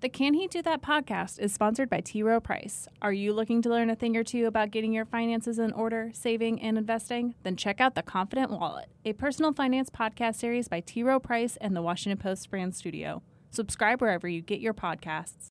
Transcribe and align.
The 0.00 0.10
Can 0.10 0.34
He 0.34 0.46
Do 0.46 0.60
That 0.60 0.82
podcast 0.82 1.38
is 1.38 1.54
sponsored 1.54 1.88
by 1.88 2.02
T. 2.02 2.22
Rowe 2.22 2.38
Price. 2.38 2.86
Are 3.00 3.14
you 3.14 3.32
looking 3.32 3.62
to 3.62 3.70
learn 3.70 3.88
a 3.88 3.96
thing 3.96 4.14
or 4.14 4.22
two 4.22 4.44
about 4.44 4.70
getting 4.70 4.92
your 4.92 5.06
finances 5.06 5.58
in 5.58 5.72
order, 5.72 6.10
saving, 6.12 6.60
and 6.60 6.76
investing? 6.76 7.34
Then 7.44 7.56
check 7.56 7.80
out 7.80 7.94
The 7.94 8.02
Confident 8.02 8.50
Wallet, 8.50 8.90
a 9.06 9.14
personal 9.14 9.54
finance 9.54 9.88
podcast 9.88 10.34
series 10.34 10.68
by 10.68 10.80
T. 10.80 11.02
Rowe 11.02 11.18
Price 11.18 11.56
and 11.62 11.74
the 11.74 11.80
Washington 11.80 12.18
Post 12.18 12.50
brand 12.50 12.74
studio. 12.74 13.22
Subscribe 13.50 14.02
wherever 14.02 14.28
you 14.28 14.42
get 14.42 14.60
your 14.60 14.74
podcasts. 14.74 15.46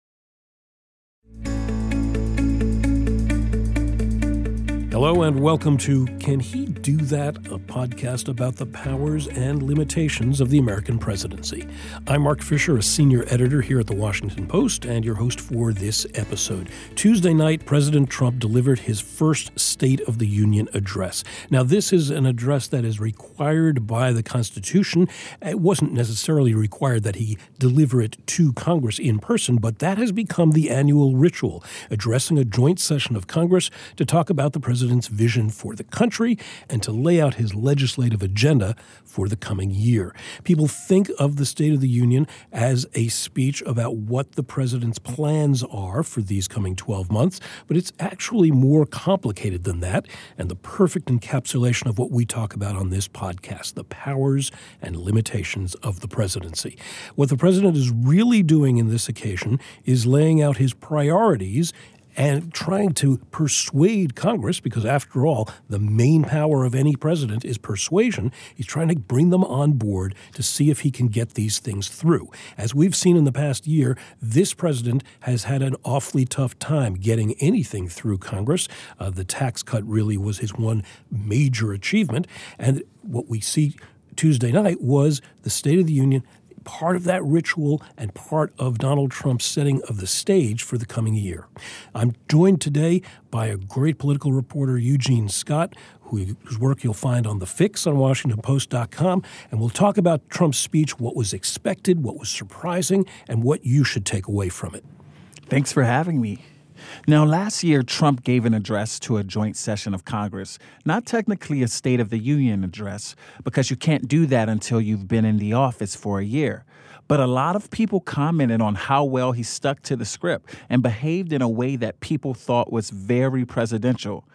Hello 4.95 5.23
and 5.23 5.41
welcome 5.41 5.77
to 5.79 6.05
Can 6.21 6.39
He 6.39 6.67
Do 6.67 6.95
That? 6.95 7.35
A 7.35 7.59
podcast 7.59 8.29
about 8.29 8.55
the 8.55 8.65
powers 8.65 9.27
and 9.27 9.61
limitations 9.61 10.39
of 10.39 10.49
the 10.49 10.57
American 10.57 10.99
presidency. 10.99 11.67
I'm 12.07 12.21
Marc 12.21 12.41
Fisher, 12.41 12.77
a 12.77 12.81
senior 12.81 13.25
editor 13.27 13.61
here 13.61 13.81
at 13.81 13.87
the 13.87 13.93
Washington 13.93 14.47
Post, 14.47 14.85
and 14.85 15.03
your 15.03 15.15
host 15.15 15.41
for 15.41 15.73
this 15.73 16.07
episode. 16.15 16.69
Tuesday 16.95 17.33
night, 17.33 17.65
President 17.65 18.09
Trump 18.09 18.39
delivered 18.39 18.79
his 18.79 19.01
first 19.01 19.59
State 19.59 19.99
of 20.07 20.17
the 20.17 20.27
Union 20.27 20.69
address. 20.73 21.25
Now, 21.49 21.63
this 21.63 21.91
is 21.91 22.09
an 22.09 22.25
address 22.25 22.69
that 22.69 22.85
is 22.85 22.97
required 22.97 23.85
by 23.85 24.13
the 24.13 24.23
Constitution. 24.23 25.09
It 25.41 25.59
wasn't 25.59 25.91
necessarily 25.91 26.53
required 26.53 27.03
that 27.03 27.17
he 27.17 27.37
deliver 27.59 28.01
it 28.01 28.15
to 28.27 28.53
Congress 28.53 28.97
in 28.97 29.19
person, 29.19 29.57
but 29.57 29.79
that 29.79 29.97
has 29.97 30.13
become 30.13 30.51
the 30.51 30.69
annual 30.69 31.17
ritual, 31.17 31.65
addressing 31.91 32.37
a 32.37 32.45
joint 32.45 32.79
session 32.79 33.17
of 33.17 33.27
Congress 33.27 33.69
to 33.97 34.05
talk 34.05 34.29
about 34.29 34.53
the 34.53 34.59
president's 34.61 34.84
president's 34.85 35.07
vision 35.07 35.49
for 35.49 35.73
the 35.73 35.83
country 35.83 36.37
and 36.69 36.83
to 36.83 36.91
lay 36.91 37.19
out 37.19 37.33
his 37.35 37.55
legislative 37.55 38.21
agenda 38.21 38.75
for 39.03 39.27
the 39.27 39.35
coming 39.35 39.71
year. 39.71 40.13
People 40.43 40.67
think 40.67 41.09
of 41.17 41.37
the 41.37 41.45
State 41.45 41.73
of 41.73 41.81
the 41.81 41.89
Union 41.89 42.27
as 42.51 42.85
a 42.93 43.07
speech 43.07 43.63
about 43.65 43.95
what 43.95 44.33
the 44.33 44.43
president's 44.43 44.99
plans 44.99 45.63
are 45.71 46.03
for 46.03 46.21
these 46.21 46.47
coming 46.47 46.75
12 46.75 47.11
months, 47.11 47.39
but 47.65 47.75
it's 47.75 47.91
actually 47.99 48.51
more 48.51 48.85
complicated 48.85 49.63
than 49.63 49.79
that 49.79 50.05
and 50.37 50.49
the 50.49 50.55
perfect 50.55 51.07
encapsulation 51.07 51.87
of 51.87 51.97
what 51.97 52.11
we 52.11 52.23
talk 52.23 52.53
about 52.53 52.75
on 52.75 52.91
this 52.91 53.07
podcast 53.07 53.73
the 53.73 53.83
powers 53.83 54.51
and 54.83 54.95
limitations 54.97 55.73
of 55.75 56.01
the 56.01 56.07
presidency. 56.07 56.77
What 57.15 57.29
the 57.29 57.37
president 57.37 57.75
is 57.75 57.89
really 57.89 58.43
doing 58.43 58.77
in 58.77 58.89
this 58.89 59.09
occasion 59.09 59.59
is 59.83 60.05
laying 60.05 60.43
out 60.43 60.57
his 60.57 60.75
priorities 60.75 61.73
and 62.17 62.53
trying 62.53 62.93
to 62.93 63.17
persuade 63.31 64.15
Congress, 64.15 64.59
because 64.59 64.85
after 64.85 65.25
all, 65.25 65.49
the 65.69 65.79
main 65.79 66.23
power 66.23 66.63
of 66.63 66.75
any 66.75 66.95
president 66.95 67.43
is 67.43 67.57
persuasion. 67.57 68.31
He's 68.53 68.65
trying 68.65 68.87
to 68.89 68.95
bring 68.95 69.29
them 69.29 69.43
on 69.43 69.73
board 69.73 70.15
to 70.33 70.43
see 70.43 70.69
if 70.69 70.81
he 70.81 70.91
can 70.91 71.07
get 71.07 71.33
these 71.33 71.59
things 71.59 71.89
through. 71.89 72.29
As 72.57 72.73
we've 72.73 72.95
seen 72.95 73.17
in 73.17 73.25
the 73.25 73.31
past 73.31 73.67
year, 73.67 73.97
this 74.21 74.53
president 74.53 75.03
has 75.21 75.43
had 75.45 75.61
an 75.61 75.75
awfully 75.83 76.25
tough 76.25 76.57
time 76.59 76.95
getting 76.95 77.33
anything 77.39 77.87
through 77.87 78.17
Congress. 78.19 78.67
Uh, 78.99 79.09
the 79.09 79.25
tax 79.25 79.63
cut 79.63 79.83
really 79.85 80.17
was 80.17 80.39
his 80.39 80.53
one 80.53 80.83
major 81.11 81.73
achievement. 81.73 82.27
And 82.57 82.83
what 83.01 83.27
we 83.27 83.39
see 83.39 83.75
Tuesday 84.15 84.51
night 84.51 84.81
was 84.81 85.21
the 85.41 85.49
State 85.49 85.79
of 85.79 85.87
the 85.87 85.93
Union 85.93 86.23
part 86.65 86.95
of 86.95 87.05
that 87.05 87.23
ritual 87.23 87.81
and 87.97 88.13
part 88.13 88.53
of 88.59 88.77
Donald 88.77 89.11
Trump's 89.11 89.45
setting 89.45 89.81
of 89.83 89.99
the 89.99 90.07
stage 90.07 90.63
for 90.63 90.77
the 90.77 90.85
coming 90.85 91.13
year. 91.13 91.47
I'm 91.93 92.13
joined 92.27 92.59
today 92.59 93.01
by 93.31 93.47
a 93.47 93.55
great 93.55 93.97
political 93.97 94.33
reporter, 94.33 94.77
Eugene 94.77 95.29
Scott, 95.29 95.75
whose 96.01 96.59
work 96.59 96.83
you'll 96.83 96.93
find 96.93 97.25
on 97.25 97.39
The 97.39 97.45
Fix 97.45 97.87
on 97.87 97.95
WashingtonPost.com. 97.95 99.23
And 99.51 99.59
we'll 99.59 99.69
talk 99.69 99.97
about 99.97 100.29
Trump's 100.29 100.57
speech, 100.57 100.99
what 100.99 101.15
was 101.15 101.33
expected, 101.33 102.03
what 102.03 102.17
was 102.17 102.29
surprising, 102.29 103.05
and 103.27 103.43
what 103.43 103.65
you 103.65 103.83
should 103.83 104.05
take 104.05 104.27
away 104.27 104.49
from 104.49 104.75
it. 104.75 104.83
Thanks 105.47 105.71
for 105.71 105.83
having 105.83 106.21
me. 106.21 106.39
Now, 107.07 107.25
last 107.25 107.63
year, 107.63 107.83
Trump 107.83 108.23
gave 108.23 108.45
an 108.45 108.53
address 108.53 108.99
to 109.01 109.17
a 109.17 109.23
joint 109.23 109.57
session 109.57 109.93
of 109.93 110.05
Congress, 110.05 110.57
not 110.85 111.05
technically 111.05 111.63
a 111.63 111.67
State 111.67 111.99
of 111.99 112.09
the 112.09 112.17
Union 112.17 112.63
address, 112.63 113.15
because 113.43 113.69
you 113.69 113.75
can't 113.75 114.07
do 114.07 114.25
that 114.27 114.49
until 114.49 114.81
you've 114.81 115.07
been 115.07 115.25
in 115.25 115.37
the 115.37 115.53
office 115.53 115.95
for 115.95 116.19
a 116.19 116.25
year. 116.25 116.65
But 117.07 117.19
a 117.19 117.27
lot 117.27 117.55
of 117.55 117.69
people 117.69 117.99
commented 117.99 118.61
on 118.61 118.75
how 118.75 119.03
well 119.03 119.31
he 119.31 119.43
stuck 119.43 119.81
to 119.83 119.95
the 119.95 120.05
script 120.05 120.55
and 120.69 120.81
behaved 120.81 121.31
in 121.31 121.41
a 121.41 121.49
way 121.49 121.75
that 121.75 121.99
people 121.99 122.33
thought 122.33 122.71
was 122.71 122.89
very 122.89 123.45
presidential. 123.45 124.27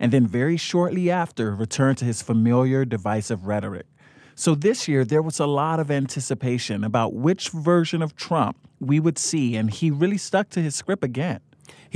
And 0.00 0.12
then, 0.12 0.26
very 0.26 0.56
shortly 0.56 1.10
after, 1.10 1.54
returned 1.54 1.98
to 1.98 2.04
his 2.04 2.22
familiar 2.22 2.84
divisive 2.84 3.46
rhetoric. 3.46 3.86
So 4.34 4.54
this 4.54 4.86
year, 4.86 5.04
there 5.04 5.22
was 5.22 5.40
a 5.40 5.46
lot 5.46 5.80
of 5.80 5.90
anticipation 5.90 6.84
about 6.84 7.14
which 7.14 7.48
version 7.48 8.02
of 8.02 8.16
Trump 8.16 8.58
we 8.80 9.00
would 9.00 9.16
see, 9.16 9.56
and 9.56 9.70
he 9.70 9.90
really 9.90 10.18
stuck 10.18 10.50
to 10.50 10.60
his 10.60 10.74
script 10.74 11.02
again. 11.02 11.40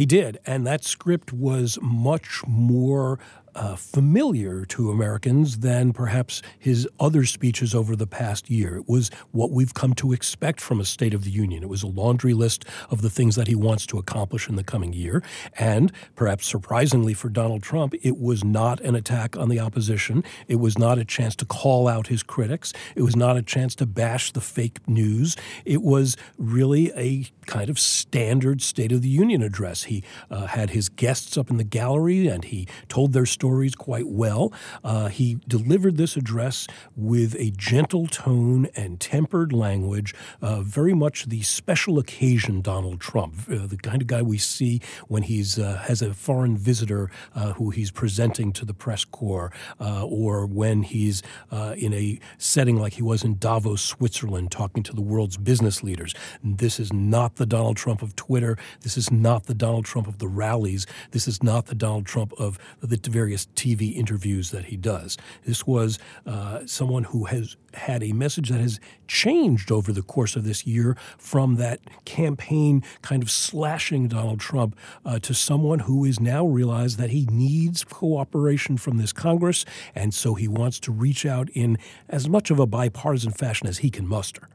He 0.00 0.06
did, 0.06 0.38
and 0.46 0.66
that 0.66 0.82
script 0.82 1.30
was 1.30 1.78
much 1.82 2.42
more 2.46 3.18
uh, 3.54 3.76
familiar 3.76 4.64
to 4.66 4.90
Americans 4.90 5.58
than 5.58 5.92
perhaps 5.92 6.42
his 6.58 6.88
other 6.98 7.24
speeches 7.24 7.74
over 7.74 7.96
the 7.96 8.06
past 8.06 8.50
year. 8.50 8.76
It 8.76 8.88
was 8.88 9.10
what 9.32 9.50
we've 9.50 9.74
come 9.74 9.94
to 9.94 10.12
expect 10.12 10.60
from 10.60 10.80
a 10.80 10.84
State 10.84 11.14
of 11.14 11.24
the 11.24 11.30
Union. 11.30 11.62
It 11.62 11.68
was 11.68 11.82
a 11.82 11.88
laundry 11.88 12.34
list 12.34 12.64
of 12.90 13.02
the 13.02 13.10
things 13.10 13.36
that 13.36 13.48
he 13.48 13.54
wants 13.54 13.86
to 13.86 13.98
accomplish 13.98 14.48
in 14.48 14.56
the 14.56 14.64
coming 14.64 14.92
year. 14.92 15.22
And 15.58 15.92
perhaps 16.14 16.46
surprisingly 16.46 17.14
for 17.14 17.28
Donald 17.28 17.62
Trump, 17.62 17.94
it 18.02 18.18
was 18.18 18.44
not 18.44 18.80
an 18.80 18.94
attack 18.94 19.36
on 19.36 19.48
the 19.48 19.60
opposition. 19.60 20.24
It 20.48 20.56
was 20.56 20.78
not 20.78 20.98
a 20.98 21.04
chance 21.04 21.36
to 21.36 21.44
call 21.44 21.88
out 21.88 22.08
his 22.08 22.22
critics. 22.22 22.72
It 22.94 23.02
was 23.02 23.16
not 23.16 23.36
a 23.36 23.42
chance 23.42 23.74
to 23.76 23.86
bash 23.86 24.32
the 24.32 24.40
fake 24.40 24.86
news. 24.88 25.36
It 25.64 25.82
was 25.82 26.16
really 26.38 26.92
a 26.96 27.26
kind 27.46 27.68
of 27.68 27.78
standard 27.78 28.62
State 28.62 28.92
of 28.92 29.02
the 29.02 29.08
Union 29.08 29.42
address. 29.42 29.84
He 29.84 30.04
uh, 30.30 30.46
had 30.46 30.70
his 30.70 30.88
guests 30.88 31.36
up 31.36 31.50
in 31.50 31.56
the 31.56 31.64
gallery 31.64 32.28
and 32.28 32.44
he 32.44 32.68
told 32.88 33.12
their 33.12 33.26
stories 33.40 33.74
quite 33.74 34.06
well. 34.06 34.52
Uh, 34.84 35.08
he 35.08 35.38
delivered 35.48 35.96
this 35.96 36.14
address 36.14 36.66
with 36.94 37.34
a 37.38 37.50
gentle 37.52 38.06
tone 38.06 38.66
and 38.76 39.00
tempered 39.00 39.50
language, 39.50 40.14
uh, 40.42 40.60
very 40.60 40.92
much 40.92 41.24
the 41.24 41.40
special 41.40 41.98
occasion 41.98 42.60
Donald 42.60 43.00
Trump, 43.00 43.34
uh, 43.50 43.66
the 43.66 43.78
kind 43.78 44.02
of 44.02 44.06
guy 44.06 44.20
we 44.20 44.36
see 44.36 44.78
when 45.08 45.22
he 45.22 45.42
uh, 45.58 45.78
has 45.78 46.02
a 46.02 46.12
foreign 46.12 46.54
visitor 46.54 47.10
uh, 47.34 47.54
who 47.54 47.70
he's 47.70 47.90
presenting 47.90 48.52
to 48.52 48.66
the 48.66 48.74
press 48.74 49.06
corps, 49.06 49.50
or 49.80 50.44
when 50.44 50.82
he's 50.82 51.22
in 51.50 51.94
a 51.94 52.20
setting 52.36 52.76
like 52.76 52.92
he 52.92 53.02
was 53.02 53.24
in 53.24 53.38
Davos, 53.38 53.80
Switzerland, 53.80 54.50
talking 54.50 54.82
to 54.82 54.92
the 54.92 55.00
world's 55.00 55.38
business 55.38 55.82
leaders. 55.82 56.14
This 56.44 56.78
is 56.78 56.92
not 56.92 57.36
the 57.36 57.46
Donald 57.46 57.78
Trump 57.78 58.02
of 58.02 58.14
Twitter. 58.16 58.58
This 58.82 58.98
is 58.98 59.10
not 59.10 59.46
the 59.46 59.54
Donald 59.54 59.86
Trump 59.86 60.06
of 60.06 60.18
the 60.18 60.28
rallies. 60.28 60.86
This 61.12 61.26
is 61.26 61.42
not 61.42 61.66
the 61.66 61.74
Donald 61.74 62.04
Trump 62.04 62.34
of 62.38 62.58
the 62.82 62.98
very 63.10 63.29
various 63.30 63.46
TV 63.54 63.94
interviews 63.94 64.50
that 64.50 64.64
he 64.64 64.76
does. 64.76 65.16
This 65.46 65.64
was 65.64 66.00
uh, 66.26 66.66
someone 66.66 67.04
who 67.04 67.26
has 67.26 67.56
had 67.74 68.02
a 68.02 68.12
message 68.12 68.48
that 68.48 68.60
has 68.60 68.80
changed 69.06 69.70
over 69.70 69.92
the 69.92 70.02
course 70.02 70.34
of 70.34 70.42
this 70.42 70.66
year 70.66 70.96
from 71.16 71.54
that 71.54 71.78
campaign 72.04 72.82
kind 73.02 73.22
of 73.22 73.30
slashing 73.30 74.08
Donald 74.08 74.40
Trump 74.40 74.76
uh, 75.04 75.20
to 75.20 75.32
someone 75.32 75.78
who 75.78 76.04
is 76.04 76.18
now 76.18 76.44
realized 76.44 76.98
that 76.98 77.10
he 77.10 77.24
needs 77.26 77.84
cooperation 77.84 78.76
from 78.76 78.96
this 78.96 79.12
Congress, 79.12 79.64
and 79.94 80.12
so 80.12 80.34
he 80.34 80.48
wants 80.48 80.80
to 80.80 80.90
reach 80.90 81.24
out 81.24 81.48
in 81.50 81.78
as 82.08 82.28
much 82.28 82.50
of 82.50 82.58
a 82.58 82.66
bipartisan 82.66 83.30
fashion 83.30 83.68
as 83.68 83.78
he 83.78 83.90
can 83.90 84.08
muster 84.08 84.48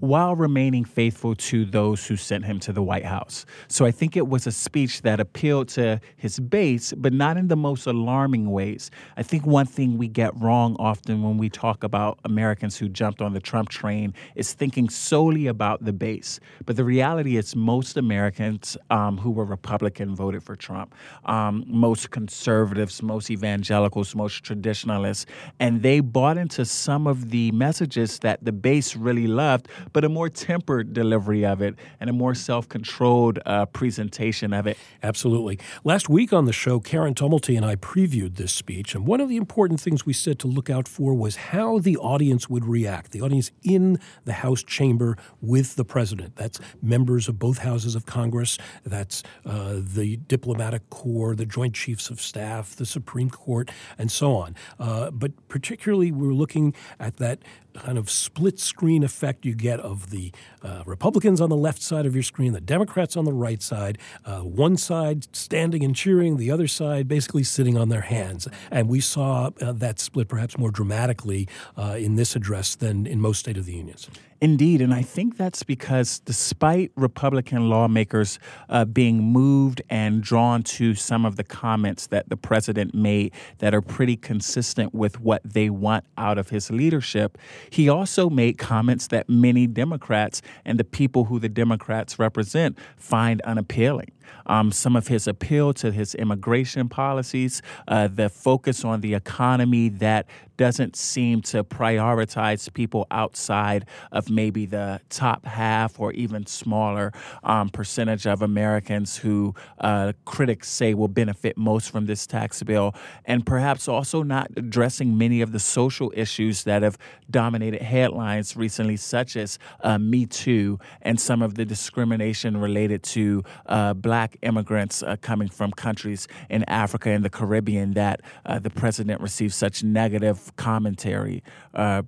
while 0.00 0.34
remaining 0.34 0.84
faithful 0.84 1.34
to 1.34 1.64
those 1.64 2.06
who 2.06 2.16
sent 2.16 2.44
him 2.44 2.58
to 2.60 2.72
the 2.72 2.82
White 2.82 3.04
House. 3.04 3.46
So 3.68 3.84
I 3.84 3.90
think 3.90 4.16
it 4.16 4.28
was 4.28 4.46
a 4.46 4.52
speech 4.52 5.02
that 5.02 5.20
appealed 5.20 5.68
to 5.70 6.00
his 6.16 6.40
base, 6.40 6.92
but 6.96 7.12
not 7.12 7.36
in 7.36 7.48
the 7.48 7.56
most 7.56 7.86
alarming 7.86 8.50
ways. 8.50 8.90
I 9.16 9.22
think 9.22 9.46
one 9.46 9.66
thing 9.66 9.98
we 9.98 10.08
get 10.08 10.34
wrong 10.40 10.76
often 10.78 11.22
when 11.22 11.36
we 11.38 11.48
talk 11.48 11.84
about 11.84 12.18
Americans 12.24 12.76
who 12.76 12.88
jumped 12.88 13.20
on 13.20 13.32
the 13.32 13.40
Trump 13.40 13.68
train 13.68 14.14
is 14.34 14.52
thinking 14.52 14.88
solely 14.88 15.46
about 15.46 15.84
the 15.84 15.92
base. 15.92 16.40
But 16.66 16.76
the 16.76 16.84
reality 16.84 17.36
is, 17.36 17.54
most 17.54 17.96
Americans 17.96 18.76
um, 18.90 19.18
who 19.18 19.30
were 19.30 19.44
Republican 19.44 20.14
voted 20.14 20.42
for 20.42 20.56
Trump. 20.56 20.94
Um, 21.26 21.64
most 21.66 22.10
conservatives, 22.10 23.02
most 23.02 23.30
evangelicals, 23.30 24.14
most 24.14 24.42
traditionalists, 24.42 25.26
and 25.58 25.82
they 25.82 26.00
bought 26.00 26.38
into 26.38 26.64
some 26.64 27.06
of 27.06 27.30
the 27.30 27.50
messages 27.52 28.18
that 28.20 28.44
the 28.44 28.52
base 28.52 28.96
really 28.96 29.26
loved, 29.26 29.68
but 29.92 30.04
a 30.04 30.08
more 30.08 30.28
tempered 30.28 30.92
delivery 30.92 31.44
of 31.44 31.60
it 31.60 31.74
and 31.98 32.10
a 32.10 32.12
more 32.12 32.34
self 32.34 32.68
controlled 32.68 33.38
uh, 33.46 33.66
presentation 33.66 34.52
of 34.52 34.66
it. 34.66 34.76
Absolutely. 35.02 35.58
Last 35.84 36.08
week 36.08 36.32
on 36.32 36.44
the 36.44 36.52
show, 36.52 36.80
Karen 36.80 37.14
Tumulty 37.14 37.56
and 37.56 37.64
I 37.64 37.76
previewed 37.76 38.36
this 38.36 38.52
speech, 38.52 38.94
and 38.94 39.06
one 39.06 39.20
of 39.20 39.28
the 39.28 39.36
important 39.36 39.80
things 39.80 40.06
we 40.06 40.12
said 40.12 40.38
to 40.40 40.46
look 40.46 40.70
out 40.70 40.88
for 40.88 41.14
was 41.14 41.36
how 41.36 41.78
the 41.78 41.96
audience 41.96 42.48
would 42.48 42.64
react, 42.64 43.12
the 43.12 43.20
audience 43.20 43.50
in 43.62 43.98
the 44.24 44.32
House 44.34 44.62
chamber 44.62 45.16
with 45.40 45.76
the 45.76 45.84
president. 45.84 46.36
That's 46.36 46.60
members 46.82 47.28
of 47.28 47.38
both 47.38 47.58
houses 47.58 47.94
of 47.94 48.06
Congress, 48.06 48.58
that's 48.84 49.22
uh, 49.44 49.80
the 49.80 50.16
diplomatic 50.16 50.88
corps, 50.90 51.34
the 51.34 51.46
Joint 51.46 51.74
Chiefs 51.74 52.10
of 52.10 52.20
Staff, 52.20 52.76
the 52.76 52.86
Supreme 52.86 53.30
Court, 53.30 53.70
and 53.98 54.10
so 54.10 54.34
on. 54.36 54.54
Uh, 54.78 55.10
but 55.10 55.32
particularly, 55.48 56.10
we're 56.12 56.32
looking 56.32 56.74
at 56.98 57.16
that 57.16 57.40
kind 57.74 57.98
of 57.98 58.10
split 58.10 58.58
screen 58.58 59.02
effect 59.02 59.44
you 59.44 59.54
get 59.54 59.80
of 59.80 60.10
the 60.10 60.32
uh, 60.62 60.82
Republicans 60.86 61.40
on 61.40 61.50
the 61.50 61.56
left 61.56 61.82
side 61.82 62.06
of 62.06 62.14
your 62.14 62.22
screen, 62.22 62.52
the 62.52 62.60
Democrats 62.60 63.16
on 63.16 63.24
the 63.24 63.32
right 63.32 63.62
side, 63.62 63.98
uh, 64.24 64.40
one 64.40 64.76
side 64.76 65.34
standing 65.34 65.82
and 65.82 65.94
cheering, 65.96 66.36
the 66.36 66.50
other 66.50 66.68
side 66.68 67.08
basically 67.08 67.42
sitting 67.42 67.76
on 67.76 67.88
their 67.88 68.02
hands. 68.02 68.46
And 68.70 68.88
we 68.88 69.00
saw 69.00 69.50
uh, 69.60 69.72
that 69.72 69.98
split 69.98 70.28
perhaps 70.28 70.56
more 70.56 70.70
dramatically 70.70 71.48
uh, 71.76 71.96
in 71.98 72.16
this 72.16 72.36
address 72.36 72.74
than 72.74 73.06
in 73.06 73.20
most 73.20 73.40
State 73.40 73.56
of 73.56 73.64
the 73.64 73.72
Unions. 73.72 74.08
Indeed, 74.42 74.80
and 74.80 74.94
I 74.94 75.02
think 75.02 75.36
that's 75.36 75.62
because 75.62 76.20
despite 76.20 76.92
Republican 76.96 77.68
lawmakers 77.68 78.38
uh, 78.70 78.86
being 78.86 79.22
moved 79.22 79.82
and 79.90 80.22
drawn 80.22 80.62
to 80.62 80.94
some 80.94 81.26
of 81.26 81.36
the 81.36 81.44
comments 81.44 82.06
that 82.06 82.30
the 82.30 82.38
president 82.38 82.94
made 82.94 83.34
that 83.58 83.74
are 83.74 83.82
pretty 83.82 84.16
consistent 84.16 84.94
with 84.94 85.20
what 85.20 85.42
they 85.44 85.68
want 85.68 86.06
out 86.16 86.38
of 86.38 86.48
his 86.48 86.70
leadership, 86.70 87.36
he 87.68 87.90
also 87.90 88.30
made 88.30 88.56
comments 88.56 89.08
that 89.08 89.28
many 89.28 89.66
Democrats 89.66 90.40
and 90.64 90.78
the 90.78 90.84
people 90.84 91.24
who 91.24 91.38
the 91.38 91.48
Democrats 91.48 92.18
represent 92.18 92.78
find 92.96 93.40
unappealing. 93.42 94.10
Um, 94.46 94.72
some 94.72 94.96
of 94.96 95.08
his 95.08 95.28
appeal 95.28 95.72
to 95.74 95.92
his 95.92 96.14
immigration 96.14 96.88
policies, 96.88 97.62
uh, 97.86 98.08
the 98.08 98.28
focus 98.28 98.84
on 98.84 99.00
the 99.00 99.14
economy 99.14 99.88
that 99.88 100.26
doesn't 100.60 100.94
seem 100.94 101.40
to 101.40 101.64
prioritize 101.64 102.70
people 102.74 103.06
outside 103.10 103.86
of 104.12 104.28
maybe 104.28 104.66
the 104.66 105.00
top 105.08 105.46
half 105.46 105.98
or 105.98 106.12
even 106.12 106.44
smaller 106.44 107.14
um, 107.44 107.70
percentage 107.70 108.26
of 108.26 108.42
Americans 108.42 109.16
who 109.16 109.54
uh, 109.78 110.12
critics 110.26 110.68
say 110.68 110.92
will 110.92 111.08
benefit 111.08 111.56
most 111.56 111.90
from 111.90 112.04
this 112.04 112.26
tax 112.26 112.62
bill, 112.62 112.94
and 113.24 113.46
perhaps 113.46 113.88
also 113.88 114.22
not 114.22 114.50
addressing 114.54 115.16
many 115.16 115.40
of 115.40 115.52
the 115.52 115.58
social 115.58 116.12
issues 116.14 116.64
that 116.64 116.82
have 116.82 116.98
dominated 117.30 117.80
headlines 117.80 118.54
recently, 118.54 118.98
such 118.98 119.36
as 119.36 119.58
uh, 119.82 119.96
Me 119.96 120.26
Too 120.26 120.78
and 121.00 121.18
some 121.18 121.40
of 121.40 121.54
the 121.54 121.64
discrimination 121.64 122.58
related 122.58 123.02
to 123.04 123.42
uh, 123.64 123.94
black 123.94 124.19
immigrants 124.42 125.02
uh, 125.02 125.16
coming 125.20 125.48
from 125.48 125.70
countries 125.72 126.28
in 126.48 126.64
Africa 126.64 127.10
and 127.10 127.24
the 127.24 127.30
Caribbean 127.30 127.92
that 127.94 128.20
uh, 128.46 128.58
the 128.58 128.70
president 128.70 129.20
received 129.20 129.54
such 129.54 129.82
negative 129.82 130.54
commentary 130.56 131.42
uh, 131.74 132.02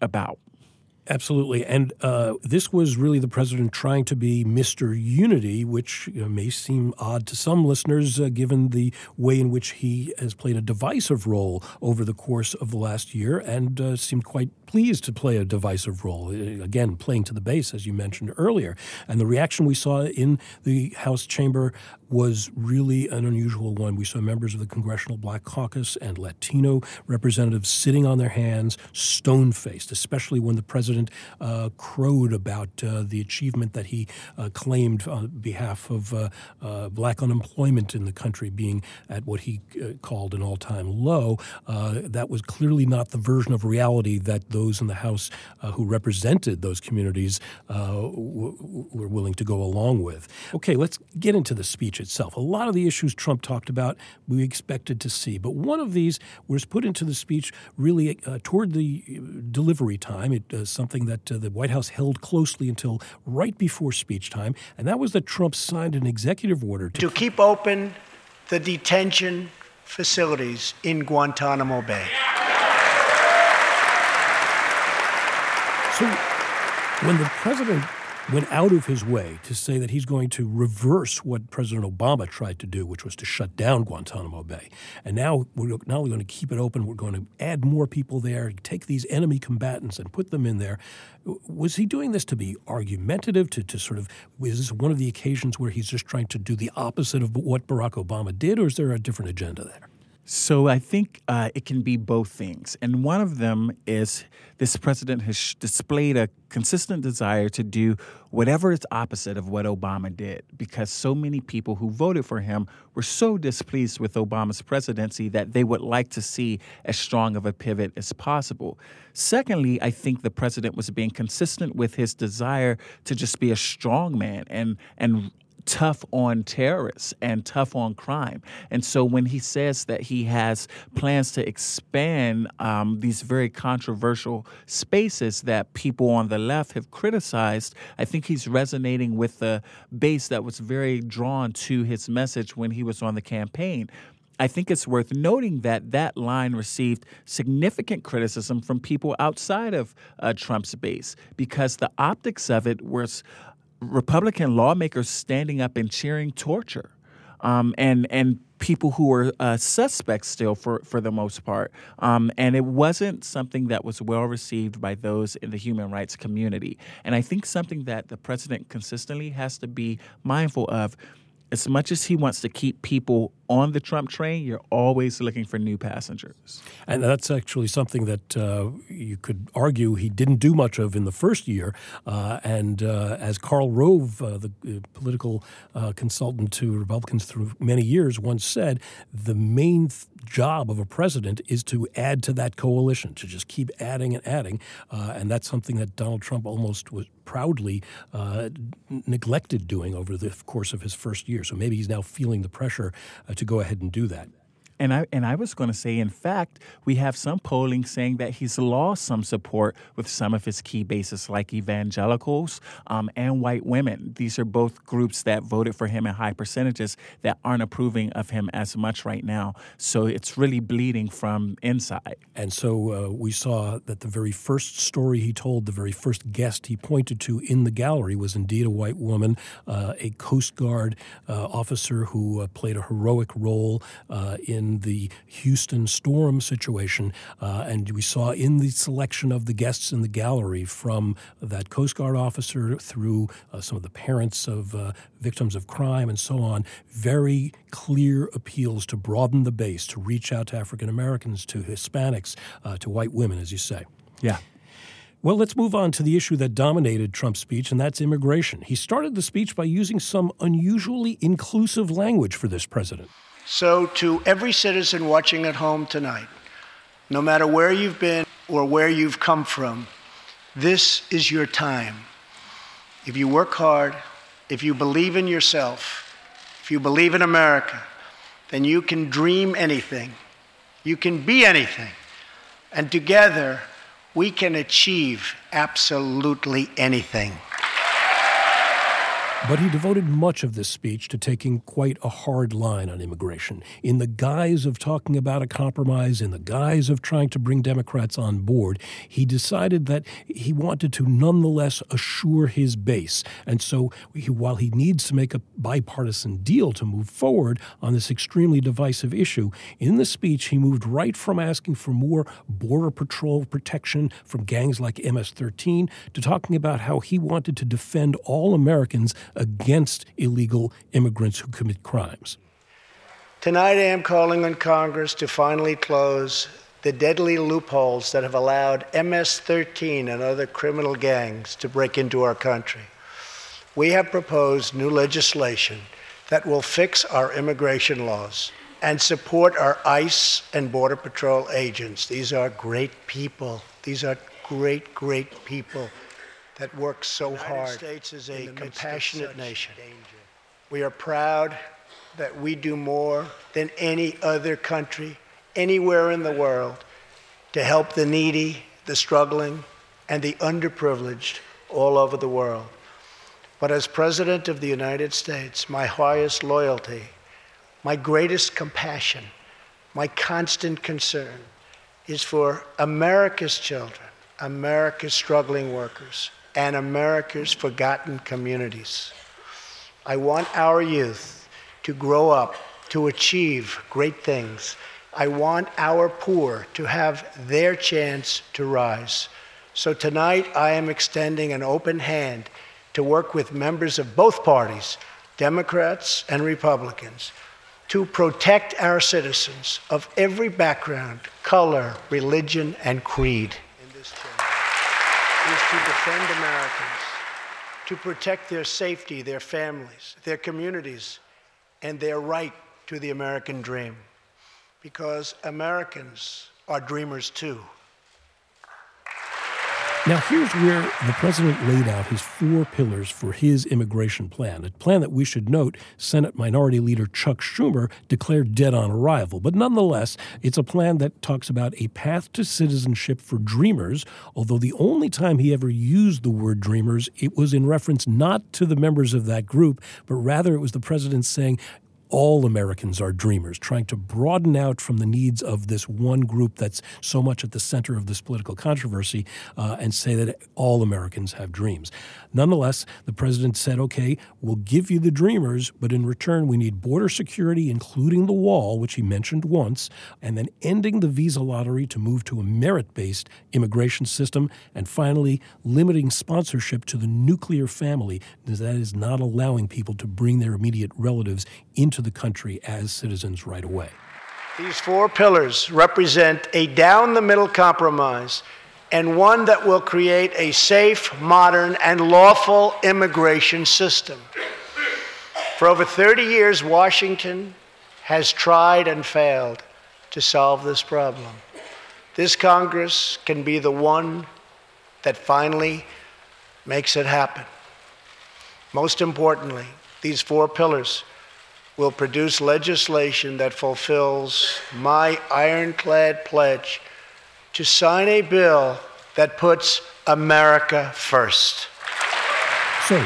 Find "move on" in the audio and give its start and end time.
255.56-255.90